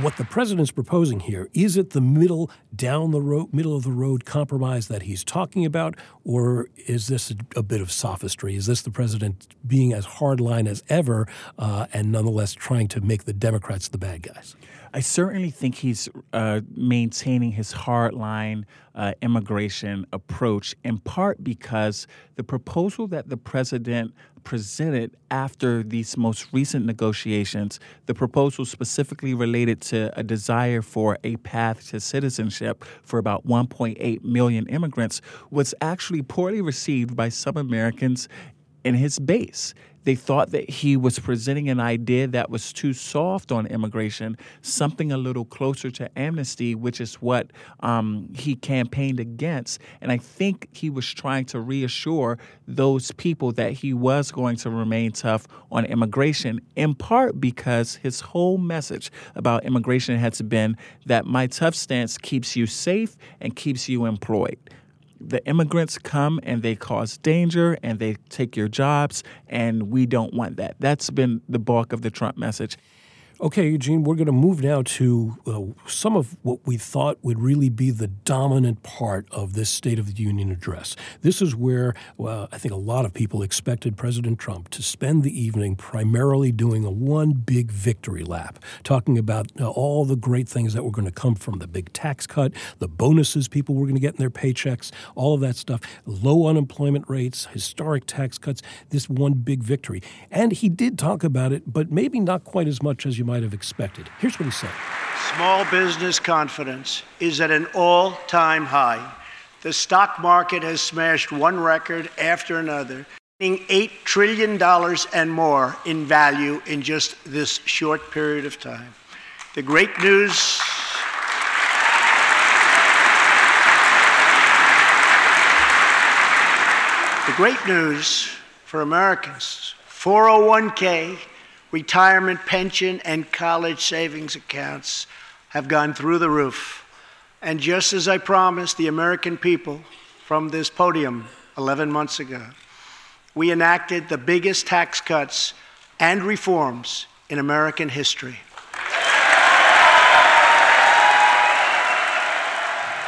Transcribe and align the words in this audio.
what 0.00 0.16
the 0.16 0.24
president's 0.24 0.70
proposing 0.70 1.20
here 1.20 1.48
is 1.52 1.76
it 1.76 1.90
the 1.90 2.00
middle 2.00 2.50
down 2.74 3.10
the 3.10 3.20
road 3.20 3.52
middle 3.52 3.76
of 3.76 3.82
the 3.82 3.90
road 3.90 4.24
compromise 4.24 4.86
that 4.86 5.02
he's 5.02 5.24
talking 5.24 5.64
about 5.66 5.96
or 6.24 6.68
is 6.86 7.08
this 7.08 7.32
a, 7.32 7.58
a 7.58 7.62
bit 7.62 7.80
of 7.80 7.90
sophistry 7.90 8.54
is 8.54 8.66
this 8.66 8.82
the 8.82 8.90
president 8.90 9.48
being 9.66 9.92
as 9.92 10.06
hardline 10.06 10.68
as 10.68 10.84
ever 10.88 11.26
uh, 11.58 11.86
and 11.92 12.12
nonetheless 12.12 12.54
trying 12.54 12.86
to 12.86 13.00
make 13.00 13.24
the 13.24 13.32
democrats 13.32 13.88
the 13.88 13.98
bad 13.98 14.22
guys 14.22 14.54
I 14.92 15.00
certainly 15.00 15.50
think 15.50 15.76
he's 15.76 16.08
uh, 16.32 16.62
maintaining 16.74 17.52
his 17.52 17.72
hardline 17.72 18.64
uh, 18.94 19.12
immigration 19.22 20.04
approach, 20.12 20.74
in 20.82 20.98
part 20.98 21.44
because 21.44 22.08
the 22.34 22.42
proposal 22.42 23.06
that 23.08 23.28
the 23.28 23.36
president 23.36 24.12
presented 24.42 25.16
after 25.30 25.84
these 25.84 26.16
most 26.16 26.48
recent 26.52 26.86
negotiations, 26.86 27.78
the 28.06 28.14
proposal 28.14 28.64
specifically 28.64 29.32
related 29.32 29.80
to 29.80 30.10
a 30.18 30.24
desire 30.24 30.82
for 30.82 31.18
a 31.22 31.36
path 31.36 31.90
to 31.90 32.00
citizenship 32.00 32.84
for 33.04 33.18
about 33.18 33.46
1.8 33.46 34.24
million 34.24 34.66
immigrants, 34.66 35.20
was 35.50 35.72
actually 35.80 36.22
poorly 36.22 36.60
received 36.60 37.14
by 37.14 37.28
some 37.28 37.56
Americans 37.56 38.28
in 38.84 38.94
his 38.94 39.18
base. 39.18 39.74
They 40.04 40.14
thought 40.14 40.50
that 40.50 40.68
he 40.68 40.96
was 40.96 41.18
presenting 41.18 41.68
an 41.68 41.80
idea 41.80 42.26
that 42.28 42.50
was 42.50 42.72
too 42.72 42.92
soft 42.92 43.52
on 43.52 43.66
immigration, 43.66 44.36
something 44.62 45.12
a 45.12 45.16
little 45.16 45.44
closer 45.44 45.90
to 45.92 46.18
amnesty, 46.18 46.74
which 46.74 47.00
is 47.00 47.16
what 47.16 47.50
um, 47.80 48.32
he 48.34 48.54
campaigned 48.56 49.20
against. 49.20 49.80
And 50.00 50.10
I 50.10 50.16
think 50.16 50.68
he 50.72 50.90
was 50.90 51.06
trying 51.12 51.44
to 51.46 51.60
reassure 51.60 52.38
those 52.66 53.12
people 53.12 53.52
that 53.52 53.72
he 53.72 53.92
was 53.92 54.30
going 54.30 54.56
to 54.56 54.70
remain 54.70 55.12
tough 55.12 55.46
on 55.70 55.84
immigration, 55.84 56.60
in 56.76 56.94
part 56.94 57.40
because 57.40 57.96
his 57.96 58.20
whole 58.20 58.58
message 58.58 59.10
about 59.34 59.64
immigration 59.64 60.18
has 60.18 60.40
been 60.42 60.76
that 61.06 61.26
my 61.26 61.46
tough 61.46 61.74
stance 61.74 62.16
keeps 62.16 62.56
you 62.56 62.66
safe 62.66 63.16
and 63.40 63.54
keeps 63.56 63.88
you 63.88 64.06
employed 64.06 64.58
the 65.20 65.44
immigrants 65.46 65.98
come 65.98 66.40
and 66.42 66.62
they 66.62 66.74
cause 66.74 67.18
danger 67.18 67.76
and 67.82 67.98
they 67.98 68.14
take 68.28 68.56
your 68.56 68.68
jobs, 68.68 69.22
and 69.48 69.90
we 69.90 70.06
don't 70.06 70.34
want 70.34 70.56
that. 70.56 70.76
That's 70.80 71.10
been 71.10 71.42
the 71.48 71.58
bulk 71.58 71.92
of 71.92 72.02
the 72.02 72.10
Trump 72.10 72.36
message. 72.36 72.76
Okay, 73.42 73.70
Eugene, 73.70 74.04
we're 74.04 74.16
going 74.16 74.26
to 74.26 74.32
move 74.32 74.62
now 74.62 74.82
to 74.82 75.38
uh, 75.46 75.88
some 75.88 76.14
of 76.14 76.36
what 76.42 76.58
we 76.66 76.76
thought 76.76 77.16
would 77.22 77.40
really 77.40 77.70
be 77.70 77.90
the 77.90 78.06
dominant 78.06 78.82
part 78.82 79.26
of 79.30 79.54
this 79.54 79.70
State 79.70 79.98
of 79.98 80.14
the 80.14 80.22
Union 80.22 80.50
address. 80.50 80.94
This 81.22 81.40
is 81.40 81.56
where 81.56 81.94
well, 82.18 82.50
I 82.52 82.58
think 82.58 82.74
a 82.74 82.76
lot 82.76 83.06
of 83.06 83.14
people 83.14 83.42
expected 83.42 83.96
President 83.96 84.38
Trump 84.38 84.68
to 84.70 84.82
spend 84.82 85.22
the 85.22 85.40
evening 85.40 85.74
primarily 85.74 86.52
doing 86.52 86.84
a 86.84 86.90
one 86.90 87.32
big 87.32 87.70
victory 87.70 88.24
lap, 88.24 88.58
talking 88.84 89.16
about 89.16 89.50
uh, 89.58 89.70
all 89.70 90.04
the 90.04 90.16
great 90.16 90.46
things 90.46 90.74
that 90.74 90.84
were 90.84 90.90
going 90.90 91.06
to 91.06 91.10
come 91.10 91.34
from 91.34 91.60
the 91.60 91.66
big 91.66 91.90
tax 91.94 92.26
cut, 92.26 92.52
the 92.78 92.88
bonuses 92.88 93.48
people 93.48 93.74
were 93.74 93.86
going 93.86 93.94
to 93.94 94.02
get 94.02 94.12
in 94.12 94.18
their 94.18 94.28
paychecks, 94.28 94.90
all 95.14 95.32
of 95.32 95.40
that 95.40 95.56
stuff, 95.56 95.80
low 96.04 96.46
unemployment 96.46 97.08
rates, 97.08 97.46
historic 97.46 98.04
tax 98.04 98.36
cuts, 98.36 98.60
this 98.90 99.08
one 99.08 99.32
big 99.32 99.62
victory. 99.62 100.02
And 100.30 100.52
he 100.52 100.68
did 100.68 100.98
talk 100.98 101.24
about 101.24 101.52
it, 101.52 101.62
but 101.66 101.90
maybe 101.90 102.20
not 102.20 102.44
quite 102.44 102.68
as 102.68 102.82
much 102.82 103.06
as 103.06 103.18
you 103.18 103.29
might 103.30 103.44
have 103.44 103.54
expected. 103.54 104.10
Here's 104.18 104.40
what 104.40 104.46
he 104.46 104.50
said 104.50 104.70
Small 105.36 105.64
business 105.70 106.18
confidence 106.18 107.04
is 107.20 107.40
at 107.40 107.52
an 107.52 107.68
all 107.76 108.14
time 108.26 108.64
high. 108.64 109.08
The 109.62 109.72
stock 109.72 110.18
market 110.18 110.64
has 110.64 110.80
smashed 110.80 111.30
one 111.30 111.60
record 111.60 112.10
after 112.18 112.58
another, 112.58 113.06
gaining 113.38 113.60
$8 113.66 113.90
trillion 114.02 114.60
and 115.14 115.30
more 115.30 115.76
in 115.86 116.06
value 116.06 116.60
in 116.66 116.82
just 116.82 117.14
this 117.24 117.60
short 117.66 118.10
period 118.10 118.46
of 118.46 118.58
time. 118.58 118.92
The 119.54 119.62
great 119.62 119.96
news. 120.00 120.58
The 127.28 127.36
great 127.36 127.64
news 127.68 128.28
for 128.64 128.80
Americans 128.80 129.74
401k 129.88 131.16
retirement 131.70 132.40
pension 132.46 133.00
and 133.04 133.30
college 133.32 133.84
savings 133.84 134.36
accounts 134.36 135.06
have 135.50 135.68
gone 135.68 135.94
through 135.94 136.18
the 136.18 136.30
roof. 136.30 136.84
And 137.42 137.60
just 137.60 137.92
as 137.92 138.08
I 138.08 138.18
promised 138.18 138.76
the 138.76 138.86
American 138.86 139.36
people 139.36 139.80
from 140.24 140.48
this 140.50 140.70
podium 140.70 141.26
11 141.56 141.90
months 141.90 142.20
ago, 142.20 142.44
we 143.34 143.50
enacted 143.50 144.08
the 144.08 144.18
biggest 144.18 144.66
tax 144.66 145.00
cuts 145.00 145.54
and 145.98 146.22
reforms 146.22 147.06
in 147.28 147.38
American 147.38 147.88
history. 147.88 148.38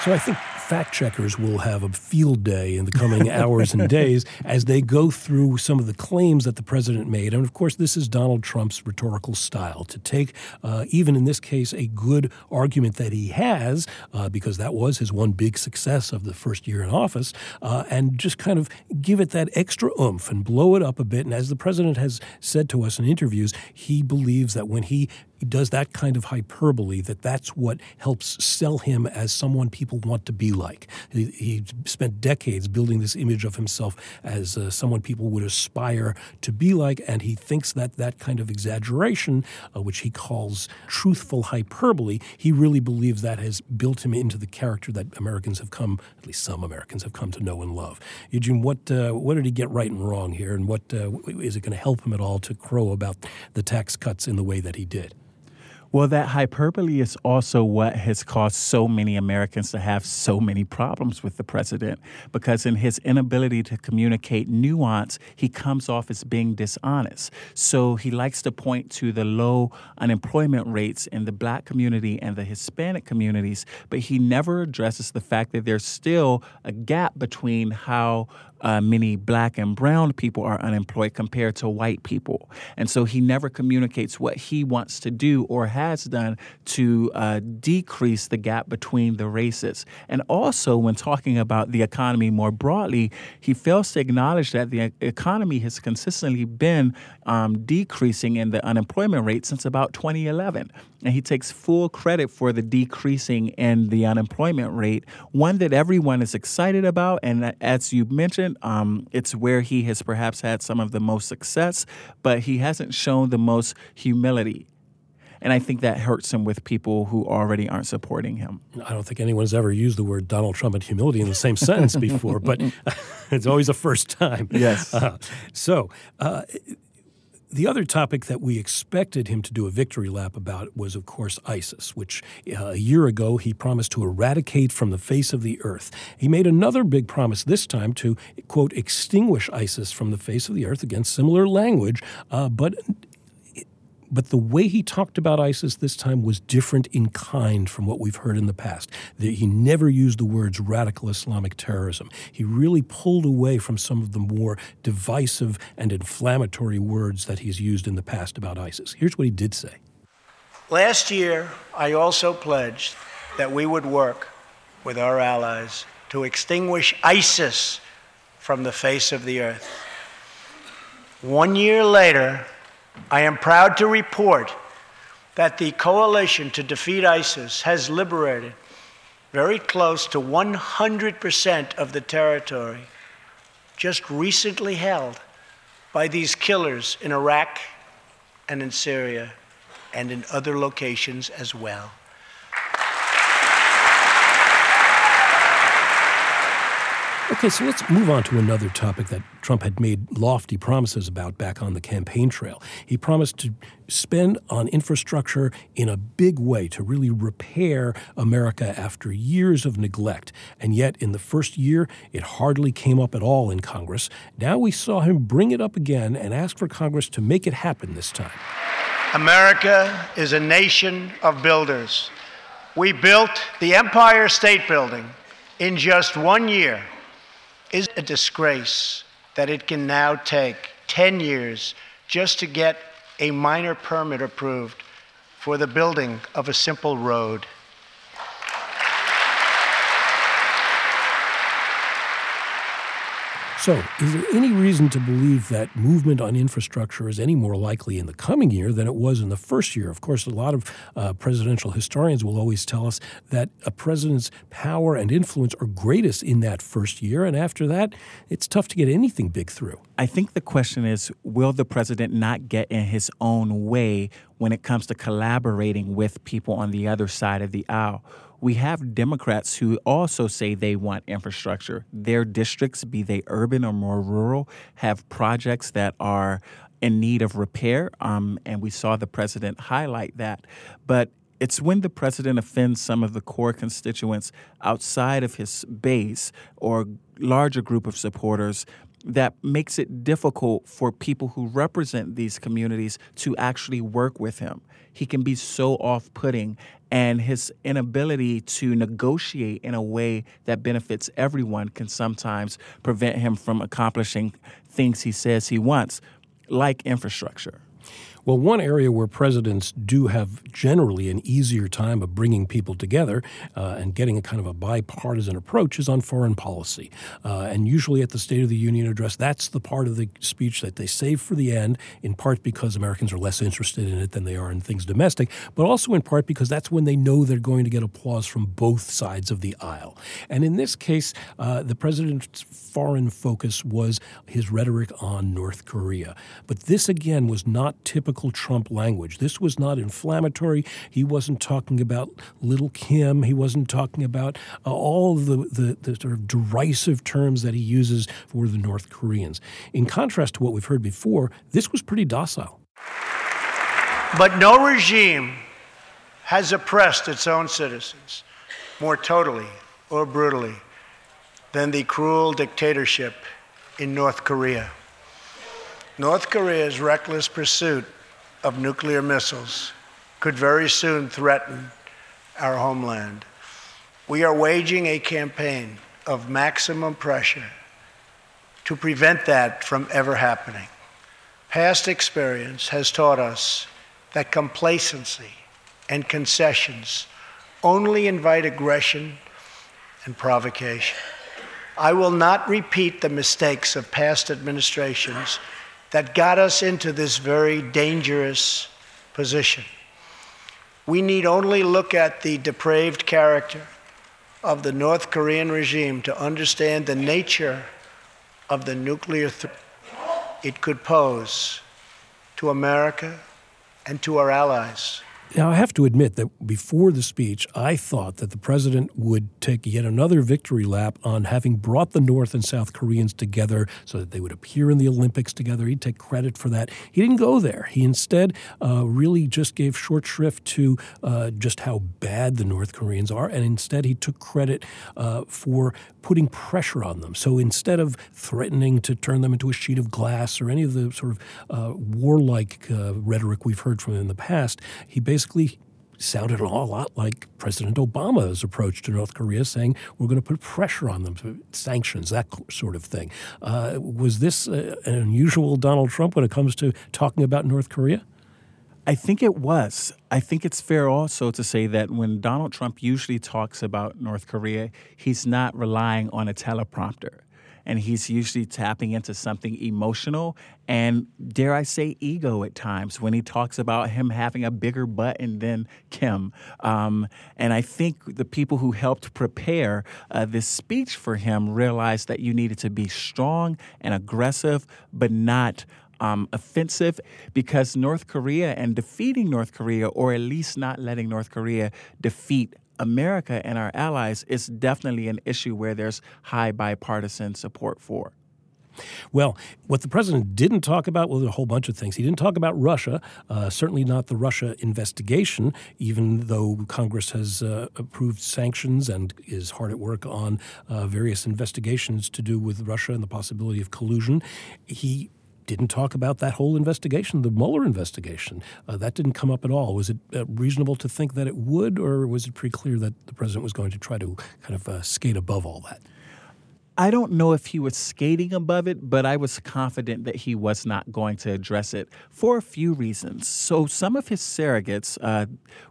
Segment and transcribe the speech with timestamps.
[0.04, 0.38] So I think
[0.72, 4.80] fact checkers will have a field day in the coming hours and days as they
[4.80, 7.34] go through some of the claims that the president made.
[7.34, 10.32] And of course, this is Donald Trump's rhetorical style to take,
[10.64, 14.96] uh, even in this case, a good argument that he has, uh, because that was
[14.96, 18.70] his one big success of the first year in office, uh, and just kind of
[19.02, 21.26] give it that extra oomph and blow it up a bit.
[21.26, 24.92] And as the president has said to us in interviews, he believes that when he
[24.92, 25.08] he
[25.46, 30.26] does that kind of hyperbole that that's what helps sell him as someone people want
[30.26, 30.86] to be like.
[31.10, 36.14] He, he spent decades building this image of himself as uh, someone people would aspire
[36.42, 39.44] to be like, and he thinks that that kind of exaggeration,
[39.76, 44.46] uh, which he calls truthful hyperbole, he really believes that has built him into the
[44.46, 48.00] character that Americans have come, at least some Americans have come to know and love.
[48.30, 51.56] Eugene, what uh, what did he get right and wrong here, and what uh, is
[51.56, 53.16] it going to help him at all to crow about
[53.54, 55.14] the tax cuts in the way that he did?
[55.92, 60.64] Well, that hyperbole is also what has caused so many Americans to have so many
[60.64, 62.00] problems with the president
[62.32, 67.30] because, in his inability to communicate nuance, he comes off as being dishonest.
[67.52, 72.36] So, he likes to point to the low unemployment rates in the black community and
[72.36, 77.70] the Hispanic communities, but he never addresses the fact that there's still a gap between
[77.70, 78.28] how
[78.62, 82.50] uh, many black and brown people are unemployed compared to white people.
[82.76, 87.40] And so he never communicates what he wants to do or has done to uh,
[87.60, 89.84] decrease the gap between the races.
[90.08, 94.92] And also, when talking about the economy more broadly, he fails to acknowledge that the
[95.00, 96.94] economy has consistently been
[97.26, 100.70] um, decreasing in the unemployment rate since about 2011.
[101.04, 106.22] And he takes full credit for the decreasing in the unemployment rate, one that everyone
[106.22, 107.20] is excited about.
[107.22, 111.28] And as you mentioned, um, it's where he has perhaps had some of the most
[111.28, 111.86] success,
[112.22, 114.66] but he hasn't shown the most humility.
[115.42, 118.60] And I think that hurts him with people who already aren't supporting him.
[118.86, 121.56] I don't think anyone's ever used the word Donald Trump and humility in the same
[121.56, 122.62] sentence before, but
[123.32, 124.48] it's always a first time.
[124.52, 124.94] Yes.
[124.94, 125.18] Uh,
[125.52, 126.42] so, uh,
[127.52, 131.04] the other topic that we expected him to do a victory lap about was, of
[131.04, 132.22] course, ISIS, which
[132.58, 135.90] uh, a year ago he promised to eradicate from the face of the earth.
[136.16, 138.16] He made another big promise this time to,
[138.48, 142.74] quote, extinguish ISIS from the face of the earth, again, similar language, uh, but
[144.12, 147.98] but the way he talked about ISIS this time was different in kind from what
[147.98, 148.90] we've heard in the past.
[149.18, 152.10] He never used the words radical Islamic terrorism.
[152.30, 157.58] He really pulled away from some of the more divisive and inflammatory words that he's
[157.58, 158.92] used in the past about ISIS.
[158.92, 159.76] Here's what he did say.
[160.68, 162.94] Last year, I also pledged
[163.38, 164.28] that we would work
[164.84, 167.80] with our allies to extinguish ISIS
[168.38, 169.66] from the face of the earth.
[171.22, 172.44] One year later,
[173.10, 174.52] I am proud to report
[175.34, 178.54] that the coalition to defeat ISIS has liberated
[179.32, 182.82] very close to 100% of the territory
[183.76, 185.18] just recently held
[185.92, 187.58] by these killers in Iraq
[188.48, 189.32] and in Syria
[189.94, 191.90] and in other locations as well.
[197.32, 201.38] Okay, so let's move on to another topic that Trump had made lofty promises about
[201.38, 202.62] back on the campaign trail.
[202.84, 203.54] He promised to
[203.88, 210.30] spend on infrastructure in a big way to really repair America after years of neglect.
[210.60, 214.10] And yet, in the first year, it hardly came up at all in Congress.
[214.36, 217.54] Now we saw him bring it up again and ask for Congress to make it
[217.54, 218.30] happen this time.
[219.14, 222.10] America is a nation of builders.
[222.76, 225.08] We built the Empire State Building
[225.58, 226.82] in just one year
[227.72, 229.04] is a disgrace
[229.34, 231.74] that it can now take 10 years
[232.06, 232.76] just to get
[233.18, 234.82] a minor permit approved
[235.38, 237.46] for the building of a simple road.
[243.62, 248.00] So, is there any reason to believe that movement on infrastructure is any more likely
[248.00, 249.88] in the coming year than it was in the first year?
[249.88, 250.64] Of course, a lot of
[250.96, 252.98] uh, presidential historians will always tell us
[253.30, 257.94] that a president's power and influence are greatest in that first year, and after that,
[258.28, 259.80] it's tough to get anything big through.
[259.96, 264.50] I think the question is will the president not get in his own way when
[264.50, 268.04] it comes to collaborating with people on the other side of the aisle?
[268.42, 271.86] We have Democrats who also say they want infrastructure.
[271.92, 276.40] Their districts, be they urban or more rural, have projects that are
[276.80, 277.92] in need of repair.
[278.00, 280.44] Um, and we saw the president highlight that.
[280.88, 286.32] But it's when the president offends some of the core constituents outside of his base
[286.56, 286.86] or
[287.20, 288.66] larger group of supporters
[289.04, 294.60] that makes it difficult for people who represent these communities to actually work with him.
[294.92, 296.56] He can be so off putting
[296.90, 303.34] and his inability to negotiate in a way that benefits everyone can sometimes prevent him
[303.34, 304.34] from accomplishing
[304.68, 306.02] things he says he wants,
[306.48, 307.60] like infrastructure.
[308.24, 313.20] Well, one area where presidents do have generally an easier time of bringing people together
[313.56, 316.88] uh, and getting a kind of a bipartisan approach is on foreign policy.
[317.24, 320.08] Uh, and usually at the State of the Union address, that's the part of the
[320.20, 323.98] speech that they save for the end, in part because Americans are less interested in
[323.98, 326.94] it than they are in things domestic, but also in part because that's when they
[326.94, 329.98] know they're going to get applause from both sides of the aisle.
[330.28, 336.14] And in this case, uh, the president's foreign focus was his rhetoric on North Korea.
[336.46, 339.18] But this, again, was not typical typical Trump language.
[339.18, 340.66] This was not inflammatory.
[340.90, 342.10] He wasn't talking about
[342.42, 343.22] little Kim.
[343.22, 347.60] He wasn't talking about uh, all the, the, the sort of derisive terms that he
[347.60, 349.40] uses for the North Koreans.
[349.72, 352.60] In contrast to what we've heard before, this was pretty docile.
[354.18, 355.32] But no regime
[356.24, 358.24] has oppressed its own citizens
[358.78, 359.48] more totally
[359.88, 360.54] or brutally
[361.52, 363.14] than the cruel dictatorship
[363.78, 364.70] in North Korea.
[365.96, 367.84] North Korea's reckless pursuit
[368.42, 369.72] of nuclear missiles
[370.20, 371.70] could very soon threaten
[372.38, 373.24] our homeland.
[374.08, 377.50] We are waging a campaign of maximum pressure
[378.64, 380.68] to prevent that from ever happening.
[381.50, 383.66] Past experience has taught us
[384.12, 385.32] that complacency
[385.88, 387.06] and concessions
[387.62, 389.18] only invite aggression
[390.04, 390.98] and provocation.
[391.76, 395.38] I will not repeat the mistakes of past administrations
[395.92, 398.68] that got us into this very dangerous
[399.14, 399.64] position.
[400.86, 403.66] We need only look at the depraved character
[404.42, 407.62] of the North Korean regime to understand the nature
[408.50, 409.56] of the nuclear threat
[410.42, 411.60] it could pose
[412.36, 413.20] to America
[413.86, 415.02] and to our allies.
[415.34, 419.40] Now, I have to admit that before the speech, I thought that the president would
[419.40, 423.98] take yet another victory lap on having brought the North and South Koreans together so
[423.98, 425.66] that they would appear in the Olympics together.
[425.66, 426.70] He'd take credit for that.
[426.90, 427.66] He didn't go there.
[427.70, 432.74] He instead uh, really just gave short shrift to uh, just how bad the North
[432.74, 434.66] Koreans are, and instead he took credit
[434.98, 437.14] uh, for putting pressure on them.
[437.14, 440.74] So instead of threatening to turn them into a sheet of glass or any of
[440.74, 441.18] the sort of
[441.48, 445.60] uh, warlike uh, rhetoric we've heard from him in the past, he basically basically
[445.98, 450.40] sounded a lot like President Obama's approach to North Korea, saying we're going to put
[450.40, 453.08] pressure on them, sanctions, that sort of thing.
[453.40, 457.68] Uh, was this uh, an unusual Donald Trump when it comes to talking about North
[457.68, 458.04] Korea?
[458.84, 459.92] I think it was.
[460.10, 464.26] I think it's fair also to say that when Donald Trump usually talks about North
[464.26, 467.20] Korea, he's not relying on a teleprompter
[467.64, 470.36] and he's usually tapping into something emotional
[470.68, 474.86] and dare I say ego at times when he talks about him having a bigger
[474.86, 476.32] button than Kim.
[476.60, 482.08] Um, and I think the people who helped prepare uh, this speech for him realized
[482.08, 485.64] that you needed to be strong and aggressive, but not.
[486.00, 486.98] Um, offensive
[487.32, 491.70] because North Korea and defeating North Korea, or at least not letting North Korea
[492.00, 498.12] defeat America and our allies is definitely an issue where there's high bipartisan support for.
[499.12, 501.96] Well, what the president didn't talk about was a whole bunch of things.
[501.96, 507.42] He didn't talk about Russia, uh, certainly not the Russia investigation, even though Congress has
[507.42, 512.62] uh, approved sanctions and is hard at work on uh, various investigations to do with
[512.62, 514.22] Russia and the possibility of collusion.
[514.66, 515.10] He
[515.56, 518.42] didn't talk about that whole investigation, the Mueller investigation.
[518.68, 519.74] Uh, that didn't come up at all.
[519.74, 522.94] Was it uh, reasonable to think that it would, or was it pretty clear that
[523.06, 525.80] the president was going to try to kind of uh, skate above all that?
[526.82, 530.34] I don't know if he was skating above it, but I was confident that he
[530.34, 533.28] was not going to address it for a few reasons.
[533.28, 535.26] So, some of his surrogates, uh,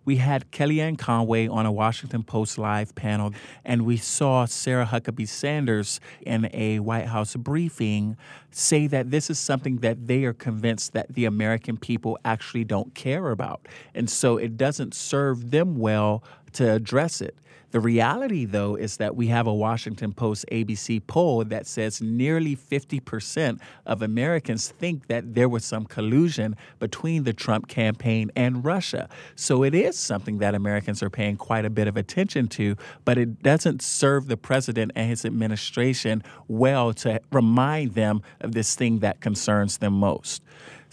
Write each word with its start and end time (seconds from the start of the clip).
we 0.05 0.15
had 0.15 0.49
Kellyanne 0.53 0.97
Conway 0.97 1.49
on 1.49 1.65
a 1.65 1.71
Washington 1.71 2.23
Post 2.23 2.57
live 2.57 2.95
panel, 2.95 3.33
and 3.65 3.81
we 3.81 3.97
saw 3.97 4.45
Sarah 4.45 4.85
Huckabee 4.85 5.27
Sanders 5.27 5.99
in 6.21 6.49
a 6.53 6.79
White 6.79 7.07
House 7.07 7.35
briefing 7.35 8.15
say 8.51 8.87
that 8.87 9.11
this 9.11 9.29
is 9.29 9.37
something 9.37 9.79
that 9.79 10.07
they 10.07 10.23
are 10.23 10.33
convinced 10.33 10.93
that 10.93 11.13
the 11.13 11.25
American 11.25 11.75
people 11.75 12.17
actually 12.23 12.63
don't 12.63 12.95
care 12.95 13.31
about. 13.31 13.67
And 13.93 14.09
so, 14.09 14.37
it 14.37 14.55
doesn't 14.55 14.93
serve 14.93 15.51
them 15.51 15.77
well 15.77 16.23
to 16.53 16.71
address 16.71 17.19
it. 17.19 17.35
The 17.71 17.79
reality, 17.79 18.43
though, 18.43 18.75
is 18.75 18.97
that 18.97 19.15
we 19.15 19.27
have 19.27 19.47
a 19.47 19.53
Washington 19.53 20.11
Post 20.13 20.45
ABC 20.51 21.01
poll 21.07 21.45
that 21.45 21.65
says 21.65 22.01
nearly 22.01 22.55
50% 22.55 23.59
of 23.85 24.01
Americans 24.01 24.69
think 24.69 25.07
that 25.07 25.35
there 25.35 25.47
was 25.47 25.63
some 25.63 25.85
collusion 25.85 26.57
between 26.79 27.23
the 27.23 27.31
Trump 27.31 27.69
campaign 27.69 28.29
and 28.35 28.65
Russia. 28.65 29.07
So 29.35 29.63
it 29.63 29.73
is 29.73 29.97
something 29.97 30.39
that 30.39 30.53
Americans 30.53 31.01
are 31.01 31.09
paying 31.09 31.37
quite 31.37 31.63
a 31.63 31.69
bit 31.69 31.87
of 31.87 31.95
attention 31.95 32.49
to, 32.49 32.75
but 33.05 33.17
it 33.17 33.41
doesn't 33.41 33.81
serve 33.81 34.27
the 34.27 34.37
president 34.37 34.91
and 34.95 35.09
his 35.09 35.23
administration 35.23 36.23
well 36.49 36.93
to 36.95 37.21
remind 37.31 37.93
them 37.93 38.21
of 38.41 38.51
this 38.51 38.75
thing 38.75 38.99
that 38.99 39.21
concerns 39.21 39.77
them 39.77 39.93
most. 39.93 40.43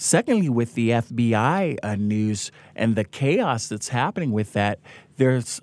Secondly, 0.00 0.48
with 0.48 0.74
the 0.74 0.90
FBI 0.90 1.76
uh, 1.82 1.96
news 1.96 2.52
and 2.76 2.94
the 2.94 3.02
chaos 3.02 3.66
that's 3.66 3.88
happening 3.88 4.30
with 4.30 4.52
that, 4.52 4.78
there's 5.16 5.60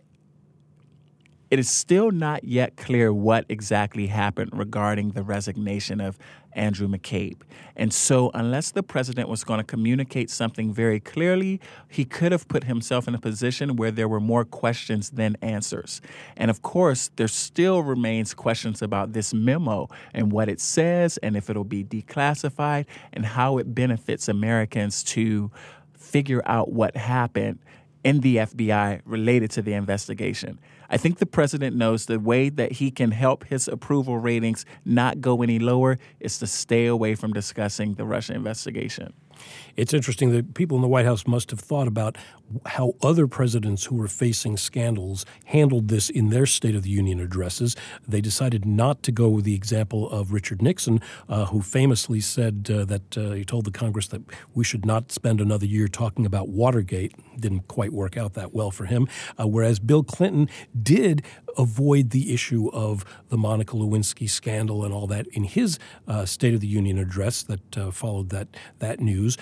it 1.52 1.60
is 1.60 1.70
still 1.70 2.12
not 2.12 2.44
yet 2.44 2.76
clear 2.76 3.14
what 3.14 3.46
exactly 3.50 4.08
happened 4.08 4.52
regarding 4.54 5.12
the 5.12 5.24
resignation 5.24 6.02
of 6.02 6.18
Andrew 6.54 6.88
McCabe. 6.88 7.42
And 7.76 7.94
so, 7.94 8.32
unless 8.34 8.72
the 8.72 8.82
president 8.82 9.30
was 9.30 9.44
going 9.44 9.60
to 9.60 9.64
communicate 9.64 10.30
something 10.30 10.74
very 10.74 11.00
clearly, 11.00 11.60
he 11.90 12.06
could 12.06 12.32
have 12.32 12.48
put 12.48 12.64
himself 12.64 13.08
in 13.08 13.14
a 13.14 13.20
position 13.20 13.76
where 13.76 13.92
there 13.92 14.08
were 14.08 14.22
more 14.22 14.46
questions 14.46 15.12
than 15.12 15.38
answers. 15.42 16.02
And 16.38 16.50
of 16.50 16.62
course, 16.62 17.12
there 17.18 17.28
still 17.28 17.84
remains 17.84 18.34
questions 18.34 18.82
about 18.82 19.14
this 19.14 19.34
memo 19.34 19.90
and 20.14 20.32
what 20.32 20.50
it 20.50 20.62
says, 20.62 21.18
and 21.18 21.36
if 21.36 21.50
it'll 21.50 21.64
be 21.66 21.84
declassified, 21.84 22.86
and 23.12 23.26
how 23.26 23.58
it 23.58 23.76
benefits 23.76 24.30
Americans 24.30 25.04
to 25.04 25.52
figure 25.94 26.42
out 26.46 26.72
what 26.72 26.96
happened 26.96 27.60
in 28.04 28.22
the 28.22 28.38
FBI 28.38 29.02
related 29.04 29.52
to 29.52 29.62
the 29.62 29.74
investigation. 29.74 30.60
I 30.90 30.98
think 30.98 31.18
the 31.18 31.26
president 31.26 31.76
knows 31.76 32.06
the 32.06 32.20
way 32.20 32.50
that 32.50 32.74
he 32.74 32.92
can 32.92 33.12
help 33.12 33.46
his 33.46 33.68
approval 33.68 34.18
ratings 34.18 34.66
not 34.84 35.22
go 35.22 35.42
any 35.42 35.60
lower 35.60 35.98
is 36.20 36.38
to 36.40 36.48
stay 36.48 36.86
away 36.86 37.16
from 37.16 37.34
discussing 37.34 37.96
the 37.96 38.06
Russia 38.06 38.34
investigation. 38.34 39.14
It's 39.76 39.94
interesting 39.94 40.32
that 40.32 40.54
people 40.54 40.78
in 40.78 40.82
the 40.82 40.88
White 40.88 41.06
House 41.06 41.28
must 41.28 41.52
have 41.52 41.60
thought 41.60 41.88
about 41.88 42.18
how 42.66 42.94
other 43.02 43.28
presidents 43.28 43.86
who 43.86 43.96
were 43.96 44.08
facing 44.08 44.56
scandals 44.58 45.26
handled 45.46 45.88
this 45.88 46.10
in 46.10 46.30
their 46.30 46.46
State 46.46 46.76
of 46.76 46.84
the 46.84 46.90
Union 46.90 47.20
addresses. 47.20 47.76
They 48.08 48.22
decided 48.22 48.66
not 48.66 49.04
to 49.04 49.12
go 49.12 49.30
with 49.30 49.46
the 49.46 49.56
example 49.56 50.10
of 50.10 50.32
Richard 50.32 50.62
Nixon, 50.62 51.02
uh, 51.28 51.46
who 51.46 51.62
famously 51.62 52.22
said 52.22 52.70
uh, 52.72 52.86
that 52.86 53.18
uh, 53.18 53.32
he 53.32 53.44
told 53.44 53.66
the 53.66 53.72
Congress 53.72 54.08
that 54.08 54.22
we 54.54 54.64
should 54.64 54.86
not 54.86 55.12
spend 55.12 55.42
another 55.42 55.66
year 55.66 55.88
talking 55.88 56.26
about 56.26 56.50
Watergate. 56.50 57.14
Didn't 57.40 57.68
quite 57.68 57.92
work 57.92 58.16
out 58.16 58.34
that 58.36 58.54
well 58.54 58.72
for 58.72 58.86
him. 58.86 59.08
Uh, 59.40 59.48
whereas 59.48 59.80
Bill 59.80 60.04
Clinton 60.04 60.50
did 60.82 61.24
avoid 61.58 62.12
the 62.12 62.34
issue 62.34 62.70
of 62.74 63.06
the 63.30 63.38
Monica 63.38 63.76
Lewinsky 63.76 64.30
scandal 64.30 64.84
and 64.84 64.94
all 64.94 65.08
that 65.08 65.28
in 65.28 65.44
his 65.44 65.80
uh, 66.08 66.26
State 66.26 66.54
of 66.54 66.60
the 66.60 66.68
Union 66.68 66.98
address 66.98 67.44
that 67.44 67.78
uh, 67.78 67.92
followed 67.92 68.30
that 68.30 68.48
that 68.80 69.00
news, 69.00 69.38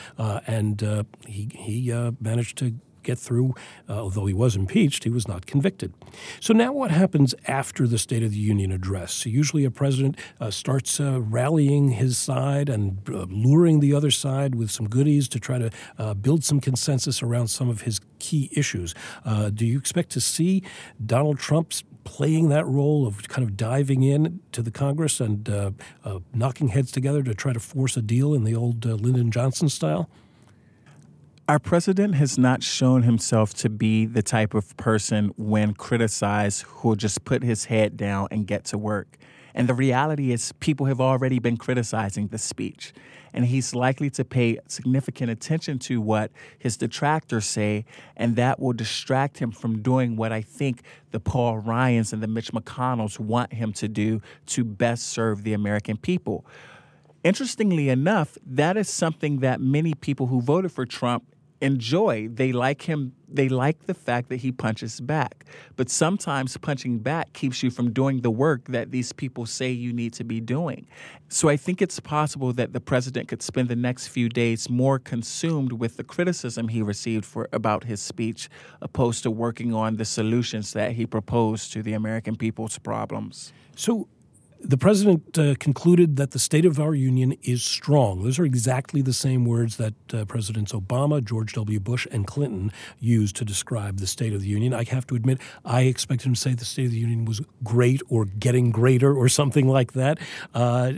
and 0.47 0.83
uh, 0.83 1.03
he 1.27 1.49
he 1.53 1.91
uh, 1.91 2.11
managed 2.19 2.57
to 2.59 2.75
get 3.03 3.19
through. 3.19 3.53
Uh, 3.87 3.99
although 3.99 4.25
he 4.25 4.33
was 4.33 4.55
impeached, 4.55 5.03
he 5.03 5.09
was 5.09 5.27
not 5.27 5.45
convicted. 5.45 5.93
So 6.39 6.53
now 6.53 6.71
what 6.71 6.91
happens 6.91 7.35
after 7.47 7.87
the 7.87 7.97
State 7.97 8.23
of 8.23 8.31
the 8.31 8.37
Union 8.37 8.71
address? 8.71 9.25
Usually 9.25 9.65
a 9.65 9.71
president 9.71 10.17
uh, 10.39 10.49
starts 10.49 10.99
uh, 10.99 11.21
rallying 11.21 11.89
his 11.89 12.17
side 12.17 12.69
and 12.69 12.97
uh, 13.09 13.25
luring 13.29 13.79
the 13.79 13.93
other 13.93 14.11
side 14.11 14.55
with 14.55 14.71
some 14.71 14.87
goodies 14.87 15.27
to 15.29 15.39
try 15.39 15.57
to 15.59 15.69
uh, 15.97 16.13
build 16.13 16.43
some 16.43 16.59
consensus 16.59 17.21
around 17.21 17.47
some 17.47 17.69
of 17.69 17.81
his 17.81 17.99
key 18.19 18.49
issues. 18.53 18.95
Uh, 19.25 19.49
do 19.49 19.65
you 19.65 19.77
expect 19.77 20.09
to 20.11 20.21
see 20.21 20.63
Donald 21.05 21.39
Trump's 21.39 21.83
playing 22.03 22.49
that 22.49 22.65
role 22.65 23.07
of 23.07 23.27
kind 23.27 23.47
of 23.47 23.55
diving 23.55 24.03
in 24.03 24.41
to 24.51 24.61
the 24.61 24.71
Congress 24.71 25.19
and 25.19 25.49
uh, 25.49 25.71
uh, 26.03 26.19
knocking 26.33 26.69
heads 26.69 26.91
together 26.91 27.23
to 27.23 27.33
try 27.33 27.53
to 27.53 27.59
force 27.59 27.97
a 27.97 28.01
deal 28.01 28.33
in 28.33 28.43
the 28.43 28.55
old 28.55 28.85
uh, 28.85 28.91
Lyndon 28.95 29.31
Johnson 29.31 29.69
style? 29.69 30.09
Our 31.49 31.59
president 31.59 32.15
has 32.15 32.37
not 32.37 32.63
shown 32.63 33.03
himself 33.03 33.53
to 33.55 33.69
be 33.69 34.05
the 34.05 34.23
type 34.23 34.53
of 34.53 34.75
person, 34.77 35.33
when 35.35 35.73
criticized, 35.73 36.61
who'll 36.61 36.95
just 36.95 37.25
put 37.25 37.43
his 37.43 37.65
head 37.65 37.97
down 37.97 38.29
and 38.31 38.47
get 38.47 38.63
to 38.65 38.77
work. 38.77 39.17
And 39.55 39.69
the 39.69 39.73
reality 39.73 40.31
is, 40.31 40.51
people 40.53 40.87
have 40.87 40.99
already 40.99 41.39
been 41.39 41.57
criticizing 41.57 42.27
the 42.27 42.37
speech. 42.37 42.93
And 43.33 43.45
he's 43.45 43.73
likely 43.73 44.09
to 44.11 44.23
pay 44.23 44.59
significant 44.67 45.31
attention 45.31 45.79
to 45.79 45.99
what 46.01 46.31
his 46.59 46.77
detractors 46.77 47.45
say, 47.45 47.85
and 48.15 48.35
that 48.35 48.59
will 48.59 48.73
distract 48.73 49.39
him 49.39 49.51
from 49.51 49.81
doing 49.81 50.15
what 50.15 50.31
I 50.31 50.41
think 50.41 50.83
the 51.11 51.19
Paul 51.19 51.57
Ryans 51.57 52.13
and 52.13 52.21
the 52.21 52.27
Mitch 52.27 52.51
McConnells 52.51 53.19
want 53.19 53.53
him 53.53 53.73
to 53.73 53.87
do 53.87 54.21
to 54.47 54.63
best 54.63 55.07
serve 55.07 55.43
the 55.43 55.53
American 55.53 55.97
people. 55.97 56.45
Interestingly 57.23 57.89
enough, 57.89 58.37
that 58.45 58.77
is 58.77 58.89
something 58.89 59.39
that 59.39 59.61
many 59.61 59.93
people 59.93 60.27
who 60.27 60.41
voted 60.41 60.71
for 60.71 60.85
Trump 60.85 61.23
enjoy. 61.63 62.27
They 62.27 62.51
like 62.51 62.83
him. 62.83 63.13
They 63.27 63.49
like 63.49 63.87
the 63.87 63.93
fact 63.93 64.29
that 64.29 64.37
he 64.37 64.51
punches 64.51 64.99
back. 64.99 65.45
But 65.75 65.89
sometimes 65.89 66.55
punching 66.57 66.99
back 66.99 67.33
keeps 67.33 67.63
you 67.63 67.71
from 67.71 67.91
doing 67.91 68.21
the 68.21 68.29
work 68.29 68.65
that 68.65 68.91
these 68.91 69.11
people 69.13 69.45
say 69.45 69.71
you 69.71 69.93
need 69.93 70.13
to 70.13 70.23
be 70.23 70.39
doing. 70.39 70.85
So 71.29 71.49
I 71.49 71.57
think 71.57 71.81
it's 71.81 71.99
possible 71.99 72.53
that 72.53 72.73
the 72.73 72.81
president 72.81 73.29
could 73.29 73.41
spend 73.41 73.69
the 73.69 73.75
next 73.75 74.09
few 74.09 74.29
days 74.29 74.69
more 74.69 74.99
consumed 74.99 75.71
with 75.71 75.97
the 75.97 76.03
criticism 76.03 76.67
he 76.67 76.81
received 76.83 77.25
for 77.25 77.49
about 77.51 77.85
his 77.85 78.01
speech 78.01 78.49
opposed 78.81 79.23
to 79.23 79.31
working 79.31 79.73
on 79.73 79.95
the 79.95 80.05
solutions 80.05 80.73
that 80.73 80.91
he 80.91 81.07
proposed 81.07 81.71
to 81.73 81.81
the 81.81 81.93
American 81.93 82.35
people's 82.35 82.77
problems. 82.77 83.53
So 83.75 84.07
the 84.63 84.77
president 84.77 85.37
uh, 85.37 85.55
concluded 85.59 86.15
that 86.15 86.31
the 86.31 86.39
state 86.39 86.65
of 86.65 86.79
our 86.79 86.95
union 86.95 87.35
is 87.43 87.63
strong. 87.63 88.23
Those 88.23 88.39
are 88.39 88.45
exactly 88.45 89.01
the 89.01 89.13
same 89.13 89.45
words 89.45 89.77
that 89.77 89.93
uh, 90.13 90.25
Presidents 90.25 90.71
Obama, 90.71 91.23
George 91.23 91.53
W. 91.53 91.79
Bush, 91.79 92.07
and 92.11 92.25
Clinton 92.25 92.71
used 92.99 93.35
to 93.35 93.45
describe 93.45 93.99
the 93.99 94.07
state 94.07 94.33
of 94.33 94.41
the 94.41 94.47
union. 94.47 94.73
I 94.73 94.85
have 94.85 95.05
to 95.07 95.15
admit, 95.15 95.39
I 95.65 95.81
expected 95.81 96.27
him 96.27 96.33
to 96.33 96.39
say 96.39 96.53
the 96.53 96.65
state 96.65 96.85
of 96.85 96.91
the 96.91 96.99
union 96.99 97.25
was 97.25 97.41
great 97.63 98.01
or 98.09 98.25
getting 98.25 98.71
greater 98.71 99.13
or 99.13 99.27
something 99.43 99.67
like 99.67 99.93
that. 99.93 100.19
Uh, 100.53 100.93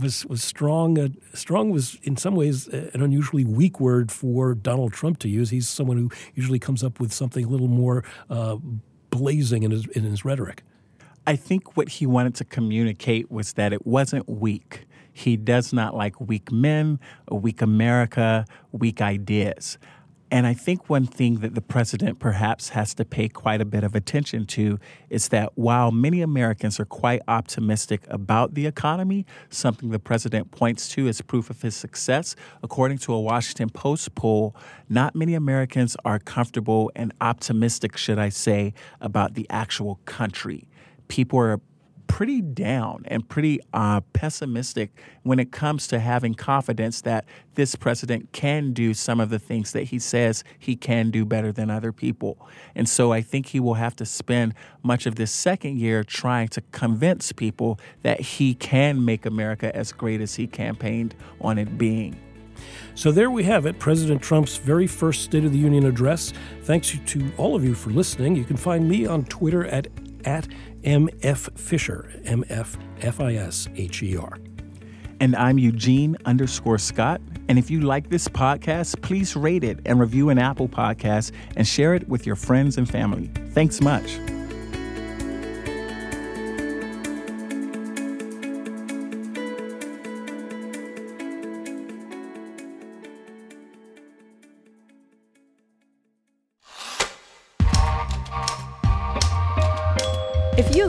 was 0.00 0.24
was 0.26 0.42
strong. 0.42 0.98
Uh, 0.98 1.08
strong 1.34 1.70
was 1.70 1.98
in 2.02 2.16
some 2.16 2.36
ways 2.36 2.68
an 2.68 3.02
unusually 3.02 3.44
weak 3.44 3.80
word 3.80 4.12
for 4.12 4.54
Donald 4.54 4.92
Trump 4.92 5.18
to 5.20 5.28
use. 5.28 5.50
He's 5.50 5.68
someone 5.68 5.96
who 5.96 6.10
usually 6.34 6.58
comes 6.58 6.84
up 6.84 7.00
with 7.00 7.12
something 7.12 7.44
a 7.44 7.48
little 7.48 7.68
more 7.68 8.04
uh, 8.28 8.56
blazing 9.10 9.64
in 9.64 9.72
his 9.72 9.86
in 9.88 10.04
his 10.04 10.24
rhetoric. 10.24 10.62
I 11.26 11.36
think 11.36 11.76
what 11.76 11.88
he 11.88 12.06
wanted 12.06 12.34
to 12.36 12.44
communicate 12.44 13.30
was 13.30 13.52
that 13.54 13.72
it 13.72 13.86
wasn't 13.86 14.28
weak. 14.28 14.86
He 15.12 15.36
does 15.36 15.72
not 15.72 15.94
like 15.94 16.20
weak 16.20 16.50
men, 16.50 16.98
a 17.28 17.36
weak 17.36 17.60
America, 17.60 18.46
weak 18.72 19.00
ideas. 19.00 19.78
And 20.32 20.46
I 20.46 20.54
think 20.54 20.88
one 20.88 21.06
thing 21.06 21.40
that 21.40 21.56
the 21.56 21.60
president 21.60 22.20
perhaps 22.20 22.68
has 22.68 22.94
to 22.94 23.04
pay 23.04 23.28
quite 23.28 23.60
a 23.60 23.64
bit 23.64 23.82
of 23.82 23.96
attention 23.96 24.46
to 24.46 24.78
is 25.08 25.28
that 25.28 25.50
while 25.56 25.90
many 25.90 26.22
Americans 26.22 26.78
are 26.78 26.84
quite 26.84 27.20
optimistic 27.26 28.04
about 28.06 28.54
the 28.54 28.66
economy, 28.66 29.26
something 29.48 29.90
the 29.90 29.98
president 29.98 30.52
points 30.52 30.88
to 30.90 31.08
as 31.08 31.20
proof 31.20 31.50
of 31.50 31.60
his 31.62 31.74
success, 31.74 32.36
according 32.62 32.98
to 32.98 33.12
a 33.12 33.20
Washington 33.20 33.70
Post 33.70 34.14
poll, 34.14 34.54
not 34.88 35.16
many 35.16 35.34
Americans 35.34 35.96
are 36.04 36.20
comfortable 36.20 36.92
and 36.94 37.12
optimistic, 37.20 37.96
should 37.96 38.18
I 38.20 38.28
say, 38.28 38.72
about 39.00 39.34
the 39.34 39.48
actual 39.50 39.98
country 40.04 40.69
people 41.10 41.38
are 41.38 41.60
pretty 42.06 42.40
down 42.40 43.04
and 43.06 43.28
pretty 43.28 43.60
uh, 43.72 44.00
pessimistic 44.12 44.90
when 45.22 45.38
it 45.38 45.52
comes 45.52 45.86
to 45.86 46.00
having 46.00 46.34
confidence 46.34 47.02
that 47.02 47.24
this 47.54 47.76
president 47.76 48.32
can 48.32 48.72
do 48.72 48.92
some 48.92 49.20
of 49.20 49.30
the 49.30 49.38
things 49.38 49.72
that 49.72 49.84
he 49.84 49.98
says 49.98 50.42
he 50.58 50.74
can 50.74 51.10
do 51.10 51.24
better 51.24 51.52
than 51.52 51.70
other 51.70 51.92
people. 51.92 52.48
And 52.74 52.88
so 52.88 53.12
I 53.12 53.22
think 53.22 53.46
he 53.46 53.60
will 53.60 53.74
have 53.74 53.94
to 53.96 54.04
spend 54.04 54.54
much 54.82 55.06
of 55.06 55.14
this 55.14 55.30
second 55.30 55.78
year 55.78 56.02
trying 56.02 56.48
to 56.48 56.60
convince 56.72 57.30
people 57.32 57.78
that 58.02 58.20
he 58.20 58.54
can 58.54 59.04
make 59.04 59.24
America 59.24 59.74
as 59.74 59.92
great 59.92 60.20
as 60.20 60.34
he 60.34 60.46
campaigned 60.46 61.14
on 61.40 61.58
it 61.58 61.78
being. 61.78 62.18
So 62.94 63.12
there 63.12 63.30
we 63.30 63.44
have 63.44 63.66
it, 63.66 63.78
President 63.78 64.20
Trump's 64.20 64.56
very 64.56 64.86
first 64.86 65.22
State 65.22 65.44
of 65.44 65.52
the 65.52 65.58
Union 65.58 65.86
address. 65.86 66.32
Thanks 66.62 66.98
to 67.06 67.32
all 67.36 67.54
of 67.54 67.64
you 67.64 67.74
for 67.74 67.90
listening. 67.90 68.34
You 68.36 68.44
can 68.44 68.56
find 68.56 68.88
me 68.88 69.06
on 69.06 69.24
Twitter 69.24 69.66
at 69.66 69.86
at 70.24 70.46
MF 70.82 71.58
Fisher, 71.58 72.10
M 72.24 72.44
F 72.48 72.76
F 73.00 73.20
I 73.20 73.34
S 73.34 73.68
H 73.76 74.02
E 74.02 74.16
R. 74.16 74.38
And 75.20 75.36
I'm 75.36 75.58
Eugene 75.58 76.16
underscore 76.24 76.78
Scott. 76.78 77.20
And 77.48 77.58
if 77.58 77.70
you 77.70 77.80
like 77.82 78.08
this 78.08 78.26
podcast, 78.28 79.02
please 79.02 79.36
rate 79.36 79.64
it 79.64 79.80
and 79.84 80.00
review 80.00 80.30
an 80.30 80.38
Apple 80.38 80.68
podcast 80.68 81.32
and 81.56 81.66
share 81.66 81.94
it 81.94 82.08
with 82.08 82.26
your 82.26 82.36
friends 82.36 82.78
and 82.78 82.88
family. 82.88 83.30
Thanks 83.52 83.80
much. 83.80 84.18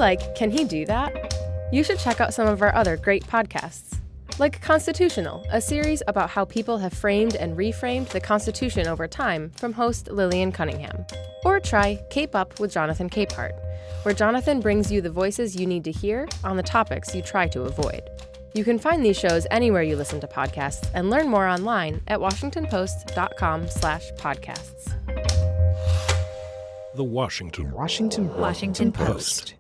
Like 0.02 0.36
Can 0.36 0.50
He 0.50 0.66
Do 0.66 0.84
That? 0.88 1.38
You 1.72 1.84
should 1.84 2.00
check 2.00 2.20
out 2.20 2.34
some 2.34 2.48
of 2.48 2.64
our 2.64 2.74
other 2.74 2.98
great 2.98 3.24
podcasts, 3.28 4.00
like 4.40 4.60
Constitutional, 4.60 5.46
a 5.52 5.62
series 5.62 6.02
about 6.08 6.32
how 6.32 6.44
people 6.44 6.80
have 6.80 6.92
framed 6.92 7.36
and 7.36 7.56
reframed 7.56 8.10
the 8.10 8.20
Constitution 8.20 8.88
over 8.88 9.08
time 9.08 9.52
from 9.52 9.74
host 9.74 10.10
Lillian 10.10 10.52
Cunningham. 10.52 11.06
Or 11.46 11.60
try 11.60 12.04
Cape 12.10 12.34
Up 12.34 12.60
with 12.60 12.74
Jonathan 12.74 13.12
Capehart, 13.12 13.52
where 14.02 14.16
Jonathan 14.16 14.60
brings 14.60 14.92
you 14.92 15.02
the 15.02 15.12
voices 15.12 15.56
you 15.56 15.68
need 15.68 15.84
to 15.84 15.92
hear 15.92 16.28
on 16.44 16.58
the 16.58 16.64
topics 16.64 17.14
you 17.14 17.22
try 17.22 17.48
to 17.50 17.62
avoid. 17.62 18.02
You 18.56 18.64
can 18.64 18.80
find 18.80 19.06
these 19.06 19.20
shows 19.20 19.46
anywhere 19.52 19.84
you 19.84 19.96
listen 19.96 20.20
to 20.22 20.28
podcasts 20.28 20.90
and 20.96 21.12
learn 21.12 21.28
more 21.28 21.48
online 21.48 22.02
at 22.08 22.20
washingtonpost.com/podcasts. 22.20 24.94
The 26.96 27.04
Washington 27.04 27.72
Washington 27.72 28.36
Washington 28.36 28.92
Post. 28.92 29.54